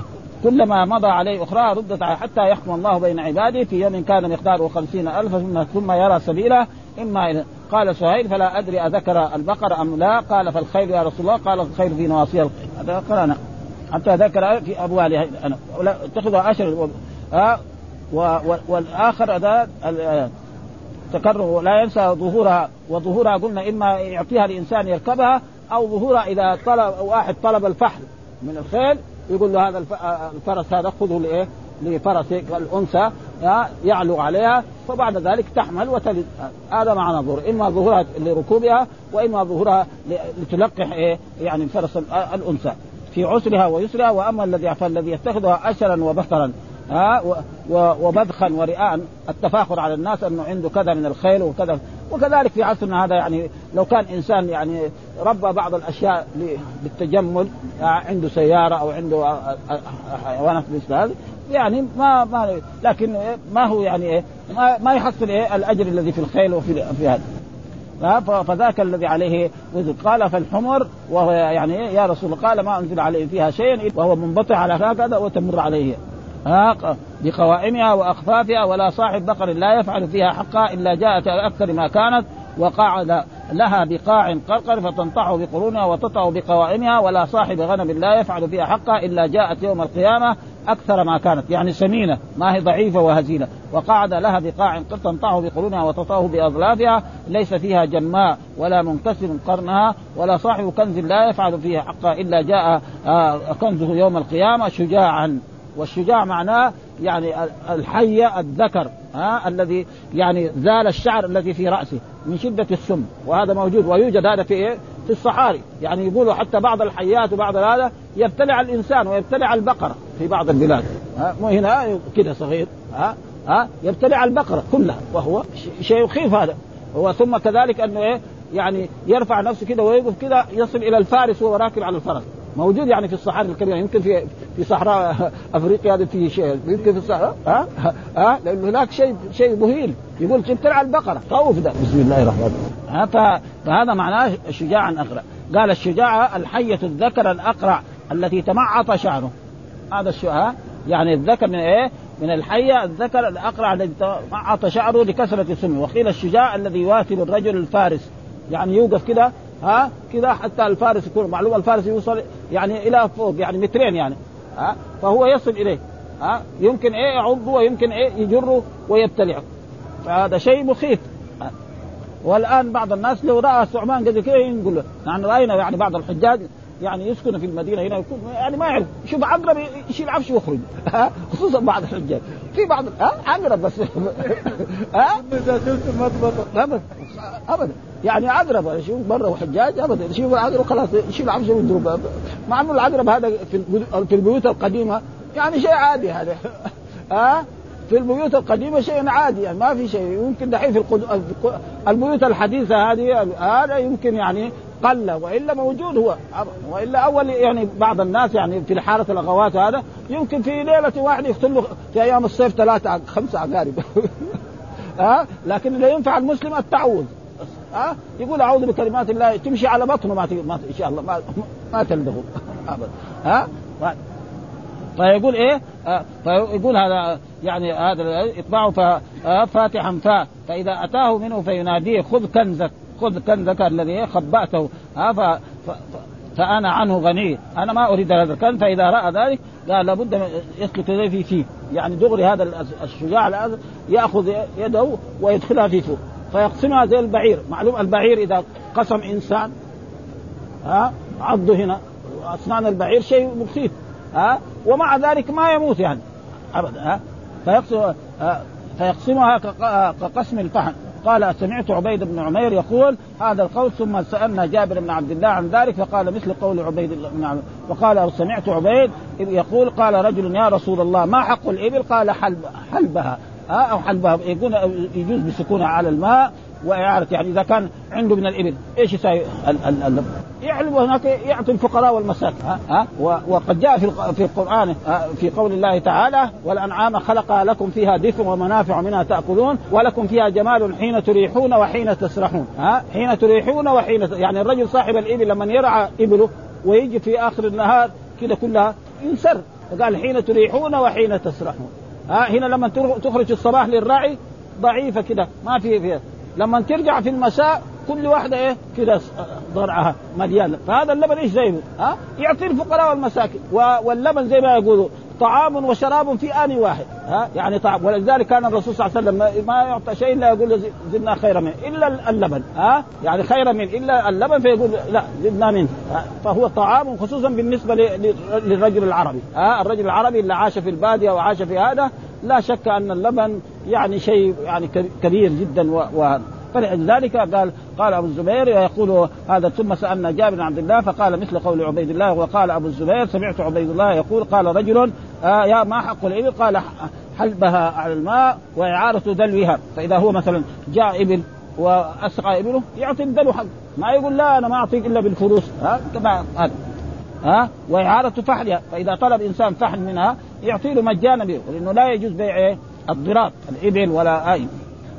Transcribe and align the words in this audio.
كلما 0.44 0.84
مضى 0.84 1.06
عليه 1.06 1.42
أخرى 1.42 1.72
ردت 1.72 2.02
حتى 2.02 2.48
يحكم 2.48 2.74
الله 2.74 2.98
بين 2.98 3.18
عباده 3.18 3.64
في 3.64 3.80
يوم 3.80 4.02
كان 4.02 4.30
مقداره 4.30 4.68
خمسين 4.68 5.08
ألف 5.08 5.36
ثم 5.74 5.92
يرى 5.92 6.20
سبيله 6.20 6.66
إما 6.98 7.44
قال 7.74 7.96
سهيل 7.96 8.28
فلا 8.28 8.58
أدري 8.58 8.80
أذكر 8.80 9.34
البقر 9.34 9.80
أم 9.80 9.98
لا. 9.98 10.20
قال 10.20 10.52
فالخيل 10.52 10.90
يا 10.90 11.02
رسول 11.02 11.20
الله 11.20 11.36
قال 11.36 11.60
الخيل 11.60 11.94
في 11.94 12.06
نواصي 12.06 12.50
هذا 12.78 13.02
قرأنا 13.10 13.36
حتى 13.92 14.14
ذكر 14.14 14.60
في 14.60 14.84
أبوالها 14.84 15.26
أنا 15.44 15.56
اتخذها 16.04 16.50
أشر 16.50 16.88
آه 17.32 17.58
والآخر 18.68 19.36
هذا 19.36 19.68
تكرر. 21.12 21.60
لا 21.60 21.82
ينسى 21.82 22.00
ظهورها. 22.08 22.68
وظهورها 22.88 23.36
قلنا 23.36 23.68
إما 23.68 23.98
يعطيها 23.98 24.44
الإنسان 24.44 24.88
يركبها 24.88 25.42
أو 25.72 25.88
ظهورها 25.88 26.26
إذا 26.26 26.58
طلب 26.66 26.94
واحد 27.00 27.36
طلب 27.42 27.66
الفحل 27.66 28.02
من 28.42 28.56
الخيل 28.56 28.98
يقول 29.30 29.52
له 29.52 29.68
هذا 29.68 29.84
الفرس 30.34 30.72
هذا 30.72 30.92
خذه 31.00 31.18
لإيه؟ 31.18 31.48
لفرسك 31.84 32.44
الانثى 32.56 33.10
يعلو 33.84 34.20
عليها 34.20 34.64
فبعد 34.88 35.16
ذلك 35.16 35.44
تحمل 35.56 35.88
وتلد. 35.88 36.26
هذا 36.70 36.94
معنى 36.94 37.26
ظهور. 37.26 37.42
إما 37.50 37.70
ظهورها 37.70 38.04
لركوبها 38.18 38.86
وإما 39.12 39.44
ظهورها 39.44 39.86
لتلقح 40.42 40.92
إيه؟ 40.92 41.18
يعني 41.40 41.66
فرس 41.66 41.96
الأنثى. 42.34 42.72
في 43.14 43.24
عسرها 43.24 43.66
ويسرها 43.66 44.10
وأما 44.10 44.44
الذي 44.44 44.74
فالذي 44.74 45.10
يتخذها 45.10 45.60
اشرا 45.70 46.02
وبكرا 46.02 46.52
ها 46.90 47.22
وبذخا 47.70 48.52
ورئاء 48.52 49.00
التفاخر 49.28 49.80
على 49.80 49.94
الناس 49.94 50.24
أنه 50.24 50.42
عنده 50.42 50.68
كذا 50.68 50.94
من 50.94 51.06
الخيل 51.06 51.42
وكذا. 51.42 51.78
وكذلك 52.12 52.50
في 52.50 52.62
عصرنا 52.62 53.04
هذا 53.04 53.14
يعني 53.14 53.50
لو 53.74 53.84
كان 53.84 54.04
إنسان 54.04 54.48
يعني 54.48 54.80
ربى 55.20 55.52
بعض 55.52 55.74
الأشياء 55.74 56.26
للتجمل 56.84 57.48
عنده 57.80 58.28
سيارة 58.28 58.74
أو 58.74 58.90
عنده 58.90 59.40
حيوانات 60.24 60.64
مثل 60.74 60.94
هذه 60.94 61.14
يعني 61.50 61.84
ما 61.98 62.24
ما 62.24 62.60
لكن 62.82 63.16
ما 63.52 63.66
هو 63.66 63.82
يعني 63.82 64.04
إيه؟ 64.04 64.24
ما, 64.56 64.78
ما 64.78 64.94
يحصل 64.94 65.28
إيه؟ 65.28 65.56
الأجر 65.56 65.86
الذي 65.86 66.12
في 66.12 66.18
الخيل 66.18 66.54
وفي 66.54 66.84
في 66.98 67.08
هذا. 67.08 67.22
فذاك 68.42 68.80
الذي 68.80 69.06
عليه 69.06 69.50
وزر 69.74 69.94
قال 70.04 70.30
فالحمر 70.30 70.86
وهو 71.10 71.30
يعني 71.30 71.74
يا 71.74 72.06
رسول 72.06 72.32
الله 72.32 72.48
قال 72.48 72.60
ما 72.60 72.78
أنزل 72.78 73.00
عليه 73.00 73.26
فيها 73.26 73.50
شيء 73.50 73.92
وهو 73.94 74.16
منبطح 74.16 74.58
على 74.58 74.74
هكذا 74.74 75.16
وتمر 75.16 75.60
عليه. 75.60 75.94
ها؟ 76.46 76.96
بقوائمها 77.24 77.92
وأخفافها 77.92 78.64
ولا 78.64 78.90
صاحب 78.90 79.26
بقر 79.26 79.46
لا 79.46 79.80
يفعل 79.80 80.08
فيها 80.08 80.32
حقا 80.32 80.72
إلا 80.72 80.94
جاءت 80.94 81.26
أكثر 81.26 81.72
ما 81.72 81.88
كانت 81.88 82.26
وقعد 82.58 83.24
لها 83.52 83.84
بقاع 83.84 84.32
قرقر 84.48 84.80
فتنطح 84.80 85.34
بقرونها 85.34 85.84
وتطأ 85.84 86.30
بقوائمها 86.30 86.98
ولا 86.98 87.24
صاحب 87.24 87.60
غنم 87.60 87.90
لا 87.90 88.20
يفعل 88.20 88.48
فيها 88.48 88.64
حقا 88.64 88.98
إلا 88.98 89.26
جاءت 89.26 89.62
يوم 89.62 89.82
القيامة 89.82 90.36
أكثر 90.68 91.04
ما 91.04 91.18
كانت 91.18 91.50
يعني 91.50 91.72
سمينة 91.72 92.18
ما 92.36 92.54
هي 92.54 92.60
ضعيفة 92.60 93.00
وهزيلة. 93.00 93.48
وقعد 93.72 94.14
لها 94.14 94.38
بقاع 94.38 94.78
قد 94.78 95.00
تنطعه 95.04 95.40
بقرونها 95.40 95.82
وتطاه 95.82 96.26
بأظلافها 96.26 97.02
ليس 97.28 97.54
فيها 97.54 97.84
جماء 97.84 98.38
ولا 98.58 98.82
منكسر 98.82 99.28
قرنها 99.46 99.94
ولا 100.16 100.36
صاحب 100.36 100.72
كنز 100.76 100.98
لا 100.98 101.28
يفعل 101.28 101.60
فيها 101.60 101.82
حقا 101.82 102.12
إلا 102.12 102.42
جاء 102.42 102.82
آه، 103.06 103.38
كنزه 103.60 103.94
يوم 103.94 104.16
القيامة 104.16 104.68
شجاعا. 104.68 105.40
والشجاع 105.76 106.24
معناه 106.24 106.72
يعني 107.02 107.34
الحية 107.70 108.40
الذكر 108.40 108.90
ها 109.14 109.48
الذي 109.48 109.86
يعني 110.14 110.50
زال 110.58 110.86
الشعر 110.86 111.24
الذي 111.24 111.54
في 111.54 111.68
رأسه 111.68 111.98
من 112.26 112.38
شدة 112.38 112.66
السم. 112.70 113.04
وهذا 113.26 113.54
موجود. 113.54 113.86
ويوجد 113.86 114.26
هذا 114.26 114.42
في 114.42 114.54
إيه؟ 114.54 114.78
في 115.06 115.12
الصحاري. 115.12 115.60
يعني 115.82 116.08
يقولوا 116.08 116.34
حتى 116.34 116.60
بعض 116.60 116.82
الحيات 116.82 117.32
وبعض 117.32 117.56
هذا 117.56 117.92
يبتلع 118.16 118.60
الإنسان 118.60 119.06
ويبتلع 119.06 119.54
البقرة 119.54 119.96
في 120.18 120.26
بعض 120.26 120.50
البلاد. 120.50 120.84
ها 121.18 121.36
مو 121.40 121.48
هنا 121.48 121.98
كده 122.16 122.32
صغير. 122.32 122.66
ها 122.94 123.16
ها 123.48 123.68
يبتلع 123.82 124.24
البقرة 124.24 124.64
كلها. 124.72 124.98
وهو 125.12 125.42
شيء 125.80 126.04
يخيف 126.04 126.34
هذا. 126.34 126.56
هو 126.96 127.12
ثم 127.12 127.36
كذلك 127.36 127.80
أنه 127.80 128.00
إيه؟ 128.00 128.20
يعني 128.54 128.88
يرفع 129.06 129.40
نفسه 129.40 129.66
كده 129.66 129.82
ويقف 129.82 130.20
كده 130.20 130.46
يصل 130.52 130.78
إلى 130.78 130.98
الفارس 130.98 131.42
وهو 131.42 131.56
راكب 131.56 131.82
على 131.82 131.96
الفرس. 131.96 132.22
موجود 132.56 132.88
يعني 132.88 133.08
في 133.08 133.14
الصحراء 133.14 133.46
الكبيرة 133.46 133.76
يمكن 133.76 134.00
في 134.00 134.26
في 134.56 134.64
صحراء 134.64 135.32
أفريقيا 135.54 135.94
هذا 135.94 136.04
في 136.04 136.30
شيء 136.30 136.58
يمكن 136.66 136.92
في 136.92 136.98
الصحراء؟ 136.98 137.36
ها؟ 137.46 137.68
ها؟ 138.16 138.38
لأنه 138.44 138.68
هناك 138.68 138.90
شيء 138.90 139.16
شيء 139.32 139.56
مهين 139.56 139.94
يقول 140.20 140.42
تبتلع 140.42 140.80
البقرة 140.80 141.20
خوف 141.30 141.58
ده. 141.58 141.70
بسم 141.70 142.00
الله 142.00 142.22
الرحمن 142.22 142.70
الرحيم. 142.90 143.06
فهذا 143.66 143.94
معناه 143.94 144.32
شجاعا 144.50 144.92
اقرع 144.92 145.22
قال 145.54 145.70
الشجاعة 145.70 146.36
الحية 146.36 146.78
الذكر 146.82 147.30
الأقرع 147.30 147.82
التي 148.12 148.42
تمعط 148.42 148.94
شعره. 148.94 149.30
هذا 149.92 150.08
الشجاع 150.08 150.54
يعني 150.88 151.14
الذكر 151.14 151.46
من 151.46 151.54
إيه؟ 151.54 151.90
من 152.22 152.30
الحية 152.30 152.84
الذكر 152.84 153.28
الأقرع 153.28 153.72
الذي 153.72 153.92
تمعط 154.00 154.66
شعره 154.66 155.04
لكثرة 155.04 155.54
سمه 155.54 155.82
وقيل 155.82 156.08
الشجاع 156.08 156.54
الذي 156.54 156.78
يواثب 156.78 157.22
الرجل 157.22 157.56
الفارس. 157.56 158.10
يعني 158.50 158.76
يوقف 158.76 159.04
كده 159.04 159.32
ها؟ 159.64 159.90
كذا 160.12 160.32
حتى 160.32 160.66
الفارس 160.66 161.06
يكون 161.06 161.30
معلوم 161.30 161.54
الفارس 161.54 161.86
يوصل 161.86 162.22
يعني 162.52 162.88
إلى 162.88 163.08
فوق 163.16 163.34
يعني 163.38 163.58
مترين 163.58 163.94
يعني 163.94 164.14
ها؟ 164.56 164.76
فهو 165.02 165.26
يصل 165.26 165.50
إليه 165.50 165.78
ها؟ 166.20 166.42
يمكن 166.60 166.94
إيه 166.94 167.14
يعضه 167.14 167.50
ويمكن 167.50 167.92
إيه 167.92 168.12
يجره 168.16 168.62
ويبتلعه. 168.88 169.42
فهذا 170.04 170.38
شيء 170.38 170.64
مخيف. 170.64 170.98
والآن 172.24 172.72
بعض 172.72 172.92
الناس 172.92 173.24
لو 173.24 173.38
رأى 173.38 173.66
ثعبان 173.66 174.08
قد 174.08 174.18
كذا 174.18 174.36
له 174.74 174.84
نحن 175.06 175.24
رأينا 175.24 175.54
يعني 175.54 175.76
بعض 175.76 175.96
الحجاج 175.96 176.40
يعني 176.82 177.08
يسكن 177.08 177.38
في 177.38 177.46
المدينة 177.46 177.82
هنا 177.82 177.98
يكون 177.98 178.18
يعني 178.34 178.56
ما 178.56 178.66
يعرف. 178.66 178.86
يشوف 179.04 179.24
عقرب 179.24 179.56
يشيل 179.90 180.08
عفش 180.08 180.30
ويخرج. 180.30 180.58
خصوصا 181.32 181.60
بعض 181.60 181.82
الحجاج. 181.82 182.20
في 182.54 182.64
بعض 182.64 182.84
ها؟ 183.00 183.12
عقرب 183.26 183.62
بس. 183.62 183.72
ها؟ 184.94 185.22
إذا 185.32 185.60
شفت 185.66 185.82
ابدا 186.56 186.80
ابدا 187.48 187.72
يعني 188.04 188.28
عقرب 188.28 188.78
يشوف 188.78 189.00
برا 189.00 189.28
وحجاج 189.28 189.78
ابدا 189.78 190.04
يشوف 190.04 190.32
العقرب 190.32 190.66
خلاص 190.66 190.88
يشيل 191.08 191.30
عفشه 191.30 191.52
ويضرب. 191.52 192.00
مع 192.48 192.60
انه 192.60 192.72
العقرب 192.72 193.08
هذا 193.08 193.30
في 194.08 194.14
البيوت 194.14 194.46
القديمة. 194.46 195.02
يعني 195.36 195.60
شيء 195.60 195.70
عادي 195.70 196.10
هذا. 196.10 196.36
ها؟ 197.12 197.44
في 197.90 197.98
البيوت 197.98 198.34
القديمة 198.34 198.80
شيء 198.80 199.08
عادي. 199.08 199.42
يعني 199.42 199.58
ما 199.58 199.74
في 199.74 199.88
شيء. 199.88 200.00
يمكن 200.00 200.50
دحين 200.50 200.72
في 200.72 200.84
البيوت 201.88 202.22
الحديثة 202.22 202.92
هذه 202.92 203.22
هذا 203.38 203.76
يمكن 203.76 204.14
يعني 204.14 204.52
قل 204.82 205.10
وإلا 205.10 205.54
موجود 205.54 205.96
هو. 205.98 206.16
وإلا 206.70 206.98
أول 206.98 207.30
يعني 207.30 207.68
بعض 207.78 208.00
الناس 208.00 208.34
يعني 208.34 208.60
في 208.60 208.80
حاله 208.80 209.06
الاغوات 209.08 209.56
هذا 209.56 209.82
يمكن 210.10 210.42
في 210.42 210.50
ليلة 210.50 210.92
واحدة 210.96 211.28
يقتل 211.28 211.62
في 211.92 212.02
أيام 212.02 212.24
الصيف 212.24 212.54
ثلاثة 212.54 213.00
خمسة 213.06 213.38
عقارب 213.38 213.74
ها؟ 214.98 215.26
لكن 215.46 215.74
اللي 215.74 215.92
ينفع 215.92 216.18
المسلم 216.18 216.54
التعوذ. 216.54 217.04
ها؟ 217.74 217.96
يقول 218.20 218.40
أعوذ 218.40 218.66
بكلمات 218.66 219.10
الله 219.10 219.36
تمشي 219.36 219.66
على 219.66 219.86
بطنه 219.86 220.14
ما, 220.14 220.28
ما 220.46 220.54
إن 220.54 220.74
شاء 220.78 220.88
الله 220.88 221.02
ما, 221.02 221.20
ما 221.72 221.82
تلدغه 221.82 222.22
ابدا 222.68 222.88
ها؟ 223.24 223.48
فيقول 224.96 225.34
إيه؟ 225.34 225.60
آه 225.86 226.04
فيقول 226.24 226.76
هذا 226.76 227.20
يعني 227.44 227.72
هذا 227.72 228.24
اطبعه 228.38 229.00
فاتحا 229.46 229.98
فا 230.04 230.26
فإذا 230.48 230.84
أتاه 230.84 231.18
منه 231.18 231.40
فيناديه 231.40 232.02
خذ 232.02 232.26
كنزك. 232.26 232.70
خذ 233.00 233.18
كنزك 233.18 233.60
الذي 233.62 234.06
خبأته. 234.06 234.68
ها 234.96 235.12
ف... 235.12 235.20
ف... 235.70 235.70
فأنا 236.36 236.70
عنه 236.72 236.98
غني. 236.98 237.38
أنا 237.56 237.72
ما 237.72 237.92
أريد 237.92 238.12
هذا 238.12 238.32
الكنز 238.32 238.60
فإذا 238.60 238.90
رأى 238.90 239.12
ذلك 239.12 239.40
قال 239.68 239.86
لابد 239.86 240.28
يسلك 240.58 240.88
يديه 240.88 241.08
في 241.08 241.24
فيه. 241.24 241.44
يعني 241.72 241.96
دغري 241.96 242.24
هذا 242.24 242.66
الشجاع 242.82 243.48
يأخذ 243.88 244.32
يده 244.58 244.88
ويدخلها 245.20 245.68
في 245.68 245.80
فوق. 245.80 245.98
فيقسمها 246.32 246.86
زي 246.86 246.98
البعير. 246.98 247.38
معلوم 247.50 247.76
البعير 247.76 248.18
إذا 248.18 248.44
قسم 248.76 249.00
إنسان 249.00 249.50
ها 250.64 250.92
عضه 251.20 251.54
هنا 251.54 251.80
واسنان 252.22 252.66
البعير 252.66 253.00
شيء 253.00 253.34
مخيف 253.34 253.72
ها 254.14 254.40
ومع 254.66 254.96
ذلك 254.96 255.30
ما 255.30 255.52
يموت 255.52 255.80
يعني. 255.80 256.00
ابدا 256.54 256.80
ها. 256.80 257.00
فيقسم 257.44 257.92
فيقسمها 258.78 259.38
كقسم 259.92 260.38
الفحم. 260.38 260.72
قال 261.04 261.34
سمعت 261.40 261.70
عبيد 261.70 262.04
بن 262.04 262.18
عمير 262.18 262.52
يقول 262.52 262.96
هذا 263.20 263.42
القول 263.42 263.72
ثم 263.72 264.02
سألنا 264.02 264.46
جابر 264.46 264.80
بن 264.80 264.90
عبد 264.90 265.10
الله 265.10 265.28
عن 265.28 265.48
ذلك 265.48 265.74
فقال 265.74 266.14
مثل 266.14 266.32
قول 266.32 266.60
عبيد 266.60 266.90
بن 266.92 267.24
عمير 267.24 267.42
وقال 267.68 268.12
سمعت 268.12 268.48
عبيد 268.48 268.90
يقول 269.20 269.70
قال 269.70 270.04
رجل 270.04 270.36
يا 270.36 270.48
رسول 270.48 270.80
الله 270.80 271.04
ما 271.04 271.22
حق 271.22 271.48
الإبل؟ 271.48 271.82
قال 271.82 272.10
حلب 272.10 272.44
حلبها 272.72 273.18
أو 273.50 273.78
حلبها 273.78 274.18
يكون 274.26 274.54
يجوز 274.94 275.20
بسكونها 275.20 275.66
على 275.66 275.88
الماء 275.88 276.32
وإعارة 276.64 277.06
يعني 277.10 277.28
إذا 277.28 277.42
كان 277.42 277.68
عنده 277.92 278.16
من 278.16 278.26
الإبل 278.26 278.54
إيش 278.78 278.92
يساوي 278.92 279.22
يعلم 280.42 280.74
هناك 280.74 281.04
يعطي 281.04 281.52
الفقراء 281.52 281.94
والمساكين 281.94 282.46
ها, 282.46 282.58
ها؟ 282.68 282.86
وقد 283.28 283.60
جاء 283.60 283.78
في 283.78 283.90
في 284.16 284.24
القرآن 284.24 284.74
في 285.20 285.30
قول 285.30 285.52
الله 285.52 285.78
تعالى 285.78 286.30
والأنعام 286.44 286.98
خلق 286.98 287.42
لكم 287.42 287.70
فيها 287.70 287.96
دفء 287.96 288.22
ومنافع 288.22 288.80
منها 288.80 289.02
تأكلون 289.02 289.58
ولكم 289.72 290.06
فيها 290.06 290.28
جمال 290.28 290.74
حين 290.76 291.04
تريحون 291.04 291.54
وحين 291.54 291.98
تسرحون 291.98 292.46
ها 292.58 292.84
حين 292.92 293.18
تريحون 293.18 293.68
وحين 293.68 294.00
يعني 294.12 294.40
الرجل 294.40 294.68
صاحب 294.68 294.96
الإبل 294.96 295.28
لما 295.28 295.44
يرعى 295.44 295.88
إبله 296.00 296.28
ويجي 296.64 297.00
في 297.00 297.20
آخر 297.20 297.46
النهار 297.46 297.90
كده 298.20 298.34
كلها 298.34 298.74
ينسر 299.02 299.40
فقال 299.70 299.96
حين 299.96 300.24
تريحون 300.24 300.74
وحين 300.74 301.22
تسرحون 301.22 301.68
ها 302.08 302.30
هنا 302.30 302.46
لما 302.46 302.68
تخرج 303.02 303.32
الصباح 303.32 303.66
للراعي 303.66 304.18
ضعيفة 304.60 305.00
كده 305.00 305.28
ما 305.44 305.58
في 305.58 305.80
فيها 305.80 306.00
لما 306.36 306.60
ترجع 306.60 307.00
في 307.00 307.08
المساء 307.08 307.62
كل 307.88 308.06
واحدة 308.06 308.36
إيه؟ 308.36 308.56
كده 308.76 309.00
ضرعها 309.54 309.94
مليانه 310.18 310.58
فهذا 310.66 310.92
اللبن 310.92 311.18
إيش 311.18 311.30
زيه 311.30 311.54
ها؟ 311.78 311.96
يعطي 312.18 312.46
الفقراء 312.46 312.90
والمساكين. 312.90 313.40
واللبن 313.52 314.28
زي 314.28 314.40
ما 314.40 314.56
يقولوا 314.56 314.88
طعام 315.20 315.64
وشراب 315.64 316.16
في 316.16 316.32
آن 316.32 316.56
واحد. 316.56 316.84
ها؟ 317.06 317.28
يعني 317.34 317.58
طعام. 317.58 317.84
ولذلك 317.84 318.26
كان 318.26 318.44
الرسول 318.44 318.74
صلى 318.74 318.86
الله 318.86 318.98
عليه 318.98 319.08
وسلم 319.08 319.46
ما 319.46 319.54
يعطى 319.54 319.94
شيء 319.94 320.12
إلا 320.12 320.28
يقول 320.28 320.60
زدنا 320.92 321.14
خيرا 321.14 321.40
منه. 321.40 321.54
إلا 321.66 322.10
اللبن. 322.10 322.42
ها؟ 322.56 322.84
يعني 323.04 323.22
خيرا 323.22 323.52
منه. 323.52 323.70
إلا 323.72 324.08
اللبن 324.08 324.38
فيقول 324.38 324.70
لا 324.92 325.02
زدنا 325.22 325.50
منه. 325.50 325.68
فهو 326.24 326.46
طعام 326.46 326.96
خصوصا 326.96 327.28
بالنسبة 327.28 327.74
للرجل 328.44 328.84
العربي. 328.84 329.20
ها؟ 329.34 329.60
الرجل 329.60 329.84
العربي 329.84 330.20
اللي 330.20 330.34
عاش 330.34 330.58
في 330.58 330.70
البادية 330.70 331.10
وعاش 331.10 331.42
في 331.42 331.58
هذا 331.58 331.90
لا 332.22 332.40
شك 332.40 332.68
أن 332.68 332.90
اللبن 332.90 333.40
يعني 333.68 333.98
شيء 333.98 334.34
يعني 334.44 334.68
كبير 335.02 335.32
جدا 335.32 335.70
وهذا 335.70 336.22
فلذلك 336.54 337.16
قال 337.16 337.52
قال 337.78 337.94
أبو 337.94 338.06
الزبير 338.06 338.48
يقول 338.48 339.08
هذا 339.28 339.48
ثم 339.48 339.74
سألنا 339.74 340.10
جابر 340.10 340.36
بن 340.36 340.40
عبد 340.40 340.58
الله 340.58 340.80
فقال 340.80 341.20
مثل 341.20 341.38
قول 341.38 341.64
عبيد 341.64 341.90
الله 341.90 342.12
وقال 342.12 342.50
أبو 342.50 342.66
الزبير 342.66 343.06
سمعت 343.06 343.40
عبيد 343.40 343.70
الله 343.70 343.94
يقول 343.94 344.24
قال 344.24 344.56
رجل 344.56 344.92
آه 345.24 345.44
يا 345.44 345.64
ما 345.64 345.80
حق 345.80 346.04
الإبل؟ 346.04 346.30
قال 346.30 346.60
حلبها 347.18 347.70
على 347.70 347.92
الماء 347.92 348.38
وإعارة 348.56 349.12
دلوها. 349.12 349.58
فإذا 349.76 349.96
هو 349.96 350.12
مثلا 350.12 350.42
جاء 350.68 351.02
إبل 351.02 351.22
واسقى 351.58 352.40
إبله 352.40 352.62
يعطي 352.78 353.02
الدلو 353.02 353.32
حق 353.32 353.44
ما 353.78 353.92
يقول 353.92 354.16
لا 354.16 354.38
أنا 354.38 354.48
ما 354.48 354.54
أعطيك 354.54 354.86
إلا 354.86 355.00
بالفلوس. 355.00 355.50
ها؟ 355.62 355.80
كما 355.94 356.24
هذا 356.36 356.52
ها؟ 357.24 357.48
وإعارة 357.68 358.10
فحلها. 358.26 358.62
فإذا 358.72 358.94
طلب 358.94 359.22
انسان 359.22 359.54
فحل 359.54 359.80
منها 359.80 360.16
يعطي 360.42 360.74
له 360.74 360.82
مجانا 360.82 361.24
به. 361.24 361.40
لأنه 361.52 361.72
لا 361.72 361.92
يجوز 361.92 362.12
بيع 362.12 362.56
الضراب 362.90 363.32
الإبل 363.48 363.90
ولا 363.90 364.32
أي. 364.32 364.46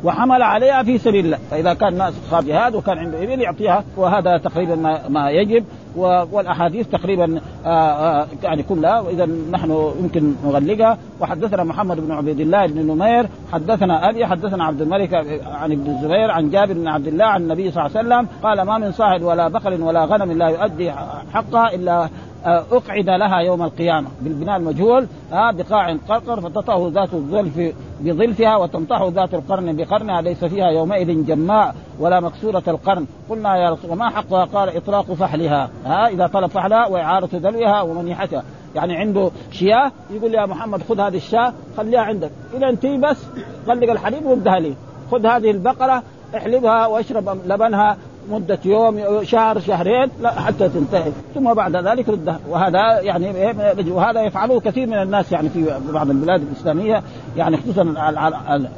وحمل 0.03 0.41
عليها 0.41 0.83
في 0.83 0.97
سبيل 0.97 1.25
الله. 1.25 1.39
فإذا 1.51 1.73
كان 1.73 1.97
ناس 1.97 2.13
خاب 2.31 2.45
جهاد 2.45 2.75
وكان 2.75 2.97
عنده 2.97 3.23
إبل 3.23 3.41
يعطيها 3.41 3.83
وهذا 3.97 4.37
تقريبا 4.37 4.75
ما, 4.75 5.09
ما 5.09 5.29
يجب. 5.29 5.65
والأحاديث 5.95 6.87
تقريبا 6.87 7.41
آآ 7.65 7.69
آآ 7.69 8.27
يعني 8.43 8.63
كلها. 8.63 8.99
واذا 8.99 9.25
نحن 9.51 9.91
يمكن 9.99 10.33
نغلقها. 10.45 10.97
وحدثنا 11.19 11.63
محمد 11.63 11.99
بن 11.99 12.11
عبيد 12.11 12.39
الله 12.39 12.67
بن 12.67 12.87
نمير 12.87 13.27
حدثنا 13.53 14.09
أبي 14.09 14.25
حدثنا 14.25 14.63
عبد 14.65 14.81
الملك 14.81 15.13
عن 15.45 15.71
ابن 15.71 15.91
الزبير 15.91 16.31
عن 16.31 16.49
جابر 16.49 16.73
بن 16.73 16.87
عبد 16.87 17.07
الله 17.07 17.25
عن 17.25 17.41
النبي 17.41 17.71
صلى 17.71 17.85
الله 17.85 17.97
عليه 17.97 18.07
وسلم 18.07 18.27
قال 18.43 18.61
ما 18.61 18.77
من 18.77 18.91
صاحب 18.91 19.21
ولا 19.21 19.47
بقر 19.47 19.81
ولا 19.81 20.05
غنم 20.05 20.31
لا 20.31 20.47
يؤدي 20.47 20.91
حقها 21.33 21.75
إلا 21.75 22.09
أقعد 22.45 23.09
لها 23.09 23.39
يوم 23.39 23.63
القيامة. 23.63 24.07
بالبناء 24.21 24.57
المجهول 24.57 25.07
ها 25.31 25.51
بقاع 25.51 25.97
قرقر 26.09 26.41
فتطأه 26.41 26.91
ذات 26.93 27.13
الظلف 27.13 27.73
بظلفها 28.01 28.57
وتنطح 28.57 29.01
ذات 29.01 29.33
القرن 29.33 29.75
بقرنها 29.75 30.21
ليس 30.21 30.45
فيها 30.45 30.67
يومئذ 30.67 31.25
جماء 31.25 31.75
ولا 31.99 32.19
مكسورة 32.19 32.63
القرن. 32.67 33.05
قلنا 33.29 33.57
يا 33.57 33.69
رسول 33.69 33.97
ما 33.97 34.09
حقها؟ 34.09 34.45
قال 34.45 34.77
إطلاق 34.77 35.13
فحلها. 35.13 35.69
ها 35.85 36.07
إذا 36.07 36.27
طلب 36.27 36.47
فحلها 36.47 36.87
وإعارة 36.87 37.37
دلوها 37.37 37.81
ومنيحتها. 37.81 38.43
يعني 38.75 38.97
عنده 38.97 39.31
شياه 39.51 39.91
يقول 40.11 40.33
يا 40.33 40.45
محمد 40.45 40.83
خذ 40.83 40.99
هذه 40.99 41.17
الشاة 41.17 41.53
خليها 41.77 42.01
عندك. 42.01 42.31
اذا 42.53 42.69
انتهي 42.69 42.97
بس 42.97 43.25
طلق 43.67 43.91
الحليب 43.91 44.25
وردها 44.25 44.59
لي. 44.59 44.73
خذ 45.11 45.25
هذه 45.25 45.51
البقرة 45.51 46.03
احلبها 46.37 46.87
واشرب 46.87 47.37
لبنها 47.45 47.97
مدة 48.29 48.59
يوم 48.65 49.23
شهر 49.23 49.59
شهرين 49.59 50.09
لا 50.21 50.31
حتى 50.31 50.69
تنتهي. 50.69 51.11
ثم 51.35 51.53
بعد 51.53 51.75
ذلك 51.75 52.09
ردها. 52.09 52.39
وهذا 52.49 53.01
يعني 53.01 53.53
وهذا 53.91 54.21
يفعله 54.21 54.59
كثير 54.59 54.87
من 54.87 55.01
الناس 55.01 55.31
يعني 55.31 55.49
في 55.49 55.79
بعض 55.93 56.09
البلاد 56.09 56.41
الإسلامية 56.41 57.03
يعني 57.37 57.57
خصوصا 57.57 57.81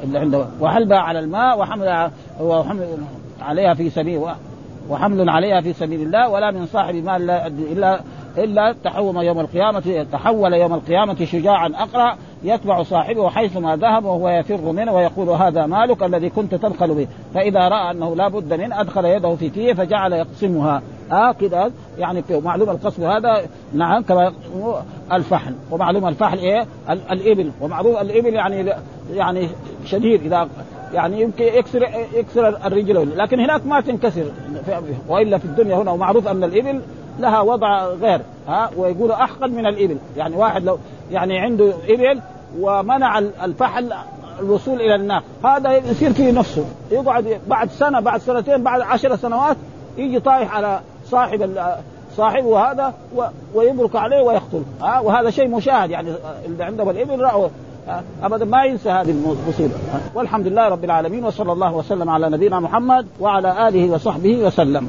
اللي 0.04 0.18
عنده 0.18 0.46
وحلبها 0.60 0.98
على 0.98 1.18
الماء 1.18 1.58
وحمل 1.58 2.10
عليها 3.40 3.74
في 3.74 3.90
سبيل 3.90 4.20
وحمل 4.90 5.30
عليها 5.30 5.60
في 5.60 5.72
سبيل 5.72 6.02
الله 6.02 6.28
ولا 6.28 6.50
من 6.50 6.66
صاحب 6.66 6.94
مال 6.94 7.30
إلا 7.72 8.00
إلا 8.38 8.74
تحوم 8.84 9.20
يوم 9.20 9.40
القيامة 9.40 10.06
تحول 10.12 10.52
يوم 10.52 10.74
القيامة 10.74 11.24
شجاعا 11.24 11.72
اقرا 11.74 12.16
يتبع 12.42 12.82
صاحبه 12.82 13.28
حيثما 13.28 13.76
ذهب 13.76 14.04
وهو 14.04 14.28
يفر 14.28 14.72
منه 14.72 14.92
ويقول 14.92 15.28
هذا 15.28 15.66
مالك 15.66 16.02
الذي 16.02 16.30
كنت 16.30 16.54
تبخل 16.54 16.94
به. 16.94 17.06
فإذا 17.34 17.68
رأى 17.68 17.90
أنه 17.90 18.16
لا 18.16 18.28
بد 18.28 18.54
منه 18.54 18.80
أدخل 18.80 19.04
يده 19.04 19.34
في 19.34 19.50
فيه 19.50 19.72
فجعل 19.72 20.12
يقسمها. 20.12 20.82
آه 21.12 21.32
كده 21.32 21.70
يعني 21.98 22.24
معلوم 22.30 22.70
القسم 22.70 23.04
هذا. 23.04 23.42
نعم 23.74 24.02
كما 24.02 24.32
الفحل. 25.12 25.54
ومعلوم 25.70 26.08
الفحل 26.08 26.38
إيه؟ 26.38 26.66
الإبل. 26.90 27.50
ومعلوم 27.60 27.96
الإبل 27.96 28.34
يعني 28.34 28.72
يعني 29.14 29.48
شديد. 29.84 30.22
إذا 30.22 30.48
يعني 30.94 31.20
يمكن 31.20 31.44
يكسر 31.44 31.88
يكسر 32.14 32.48
الرجل 32.48 33.18
لكن 33.18 33.40
هناك 33.40 33.66
ما 33.66 33.80
تنكسر. 33.80 34.24
وإلا 35.08 35.38
في 35.38 35.44
الدنيا 35.44 35.76
هنا 35.76 35.90
ومعروف 35.90 36.28
أن 36.28 36.44
الإبل 36.44 36.80
لها 37.20 37.40
وضع 37.40 37.86
غير. 37.86 38.20
ها 38.48 38.70
ويقول 38.76 39.12
احقد 39.12 39.52
من 39.52 39.66
الإبل. 39.66 39.96
يعني 40.16 40.36
واحد 40.36 40.64
لو 40.64 40.78
يعني 41.10 41.38
عنده 41.38 41.72
إبل 41.88 42.20
ومنع 42.60 43.18
الفحل 43.18 43.92
الوصول 44.40 44.80
إلى 44.80 44.94
الناق 44.94 45.22
هذا 45.44 45.72
يصير 45.72 46.12
فيه 46.12 46.32
نفسه. 46.32 46.64
يقعد 46.90 47.40
بعد 47.46 47.70
سنة 47.70 48.00
بعد 48.00 48.20
سنتين 48.20 48.62
بعد 48.62 48.80
عشر 48.80 49.16
سنوات 49.16 49.56
يجي 49.96 50.20
طايح 50.20 50.54
على 50.54 50.80
صاحب 51.06 51.50
صاحبه 52.16 52.70
هذا 52.70 52.94
ويبرك 53.54 53.96
عليه 53.96 54.22
ويقتله. 54.22 54.64
ها؟ 54.80 55.00
وهذا 55.00 55.30
شيء 55.30 55.48
مشاهد 55.48 55.90
يعني 55.90 56.14
اللي 56.46 56.64
عنده 56.64 56.90
الابل 56.90 57.20
رأوا 57.20 57.48
أبدا 58.22 58.44
ما 58.44 58.64
ينسى 58.64 58.90
هذه 58.90 59.10
المصيبة. 59.10 59.74
والحمد 60.14 60.46
لله 60.46 60.68
رب 60.68 60.84
العالمين 60.84 61.24
وصلى 61.24 61.52
الله 61.52 61.74
وسلم 61.74 62.10
على 62.10 62.28
نبينا 62.30 62.60
محمد 62.60 63.06
وعلى 63.20 63.68
آله 63.68 63.90
وصحبه 63.90 64.36
وسلم. 64.36 64.88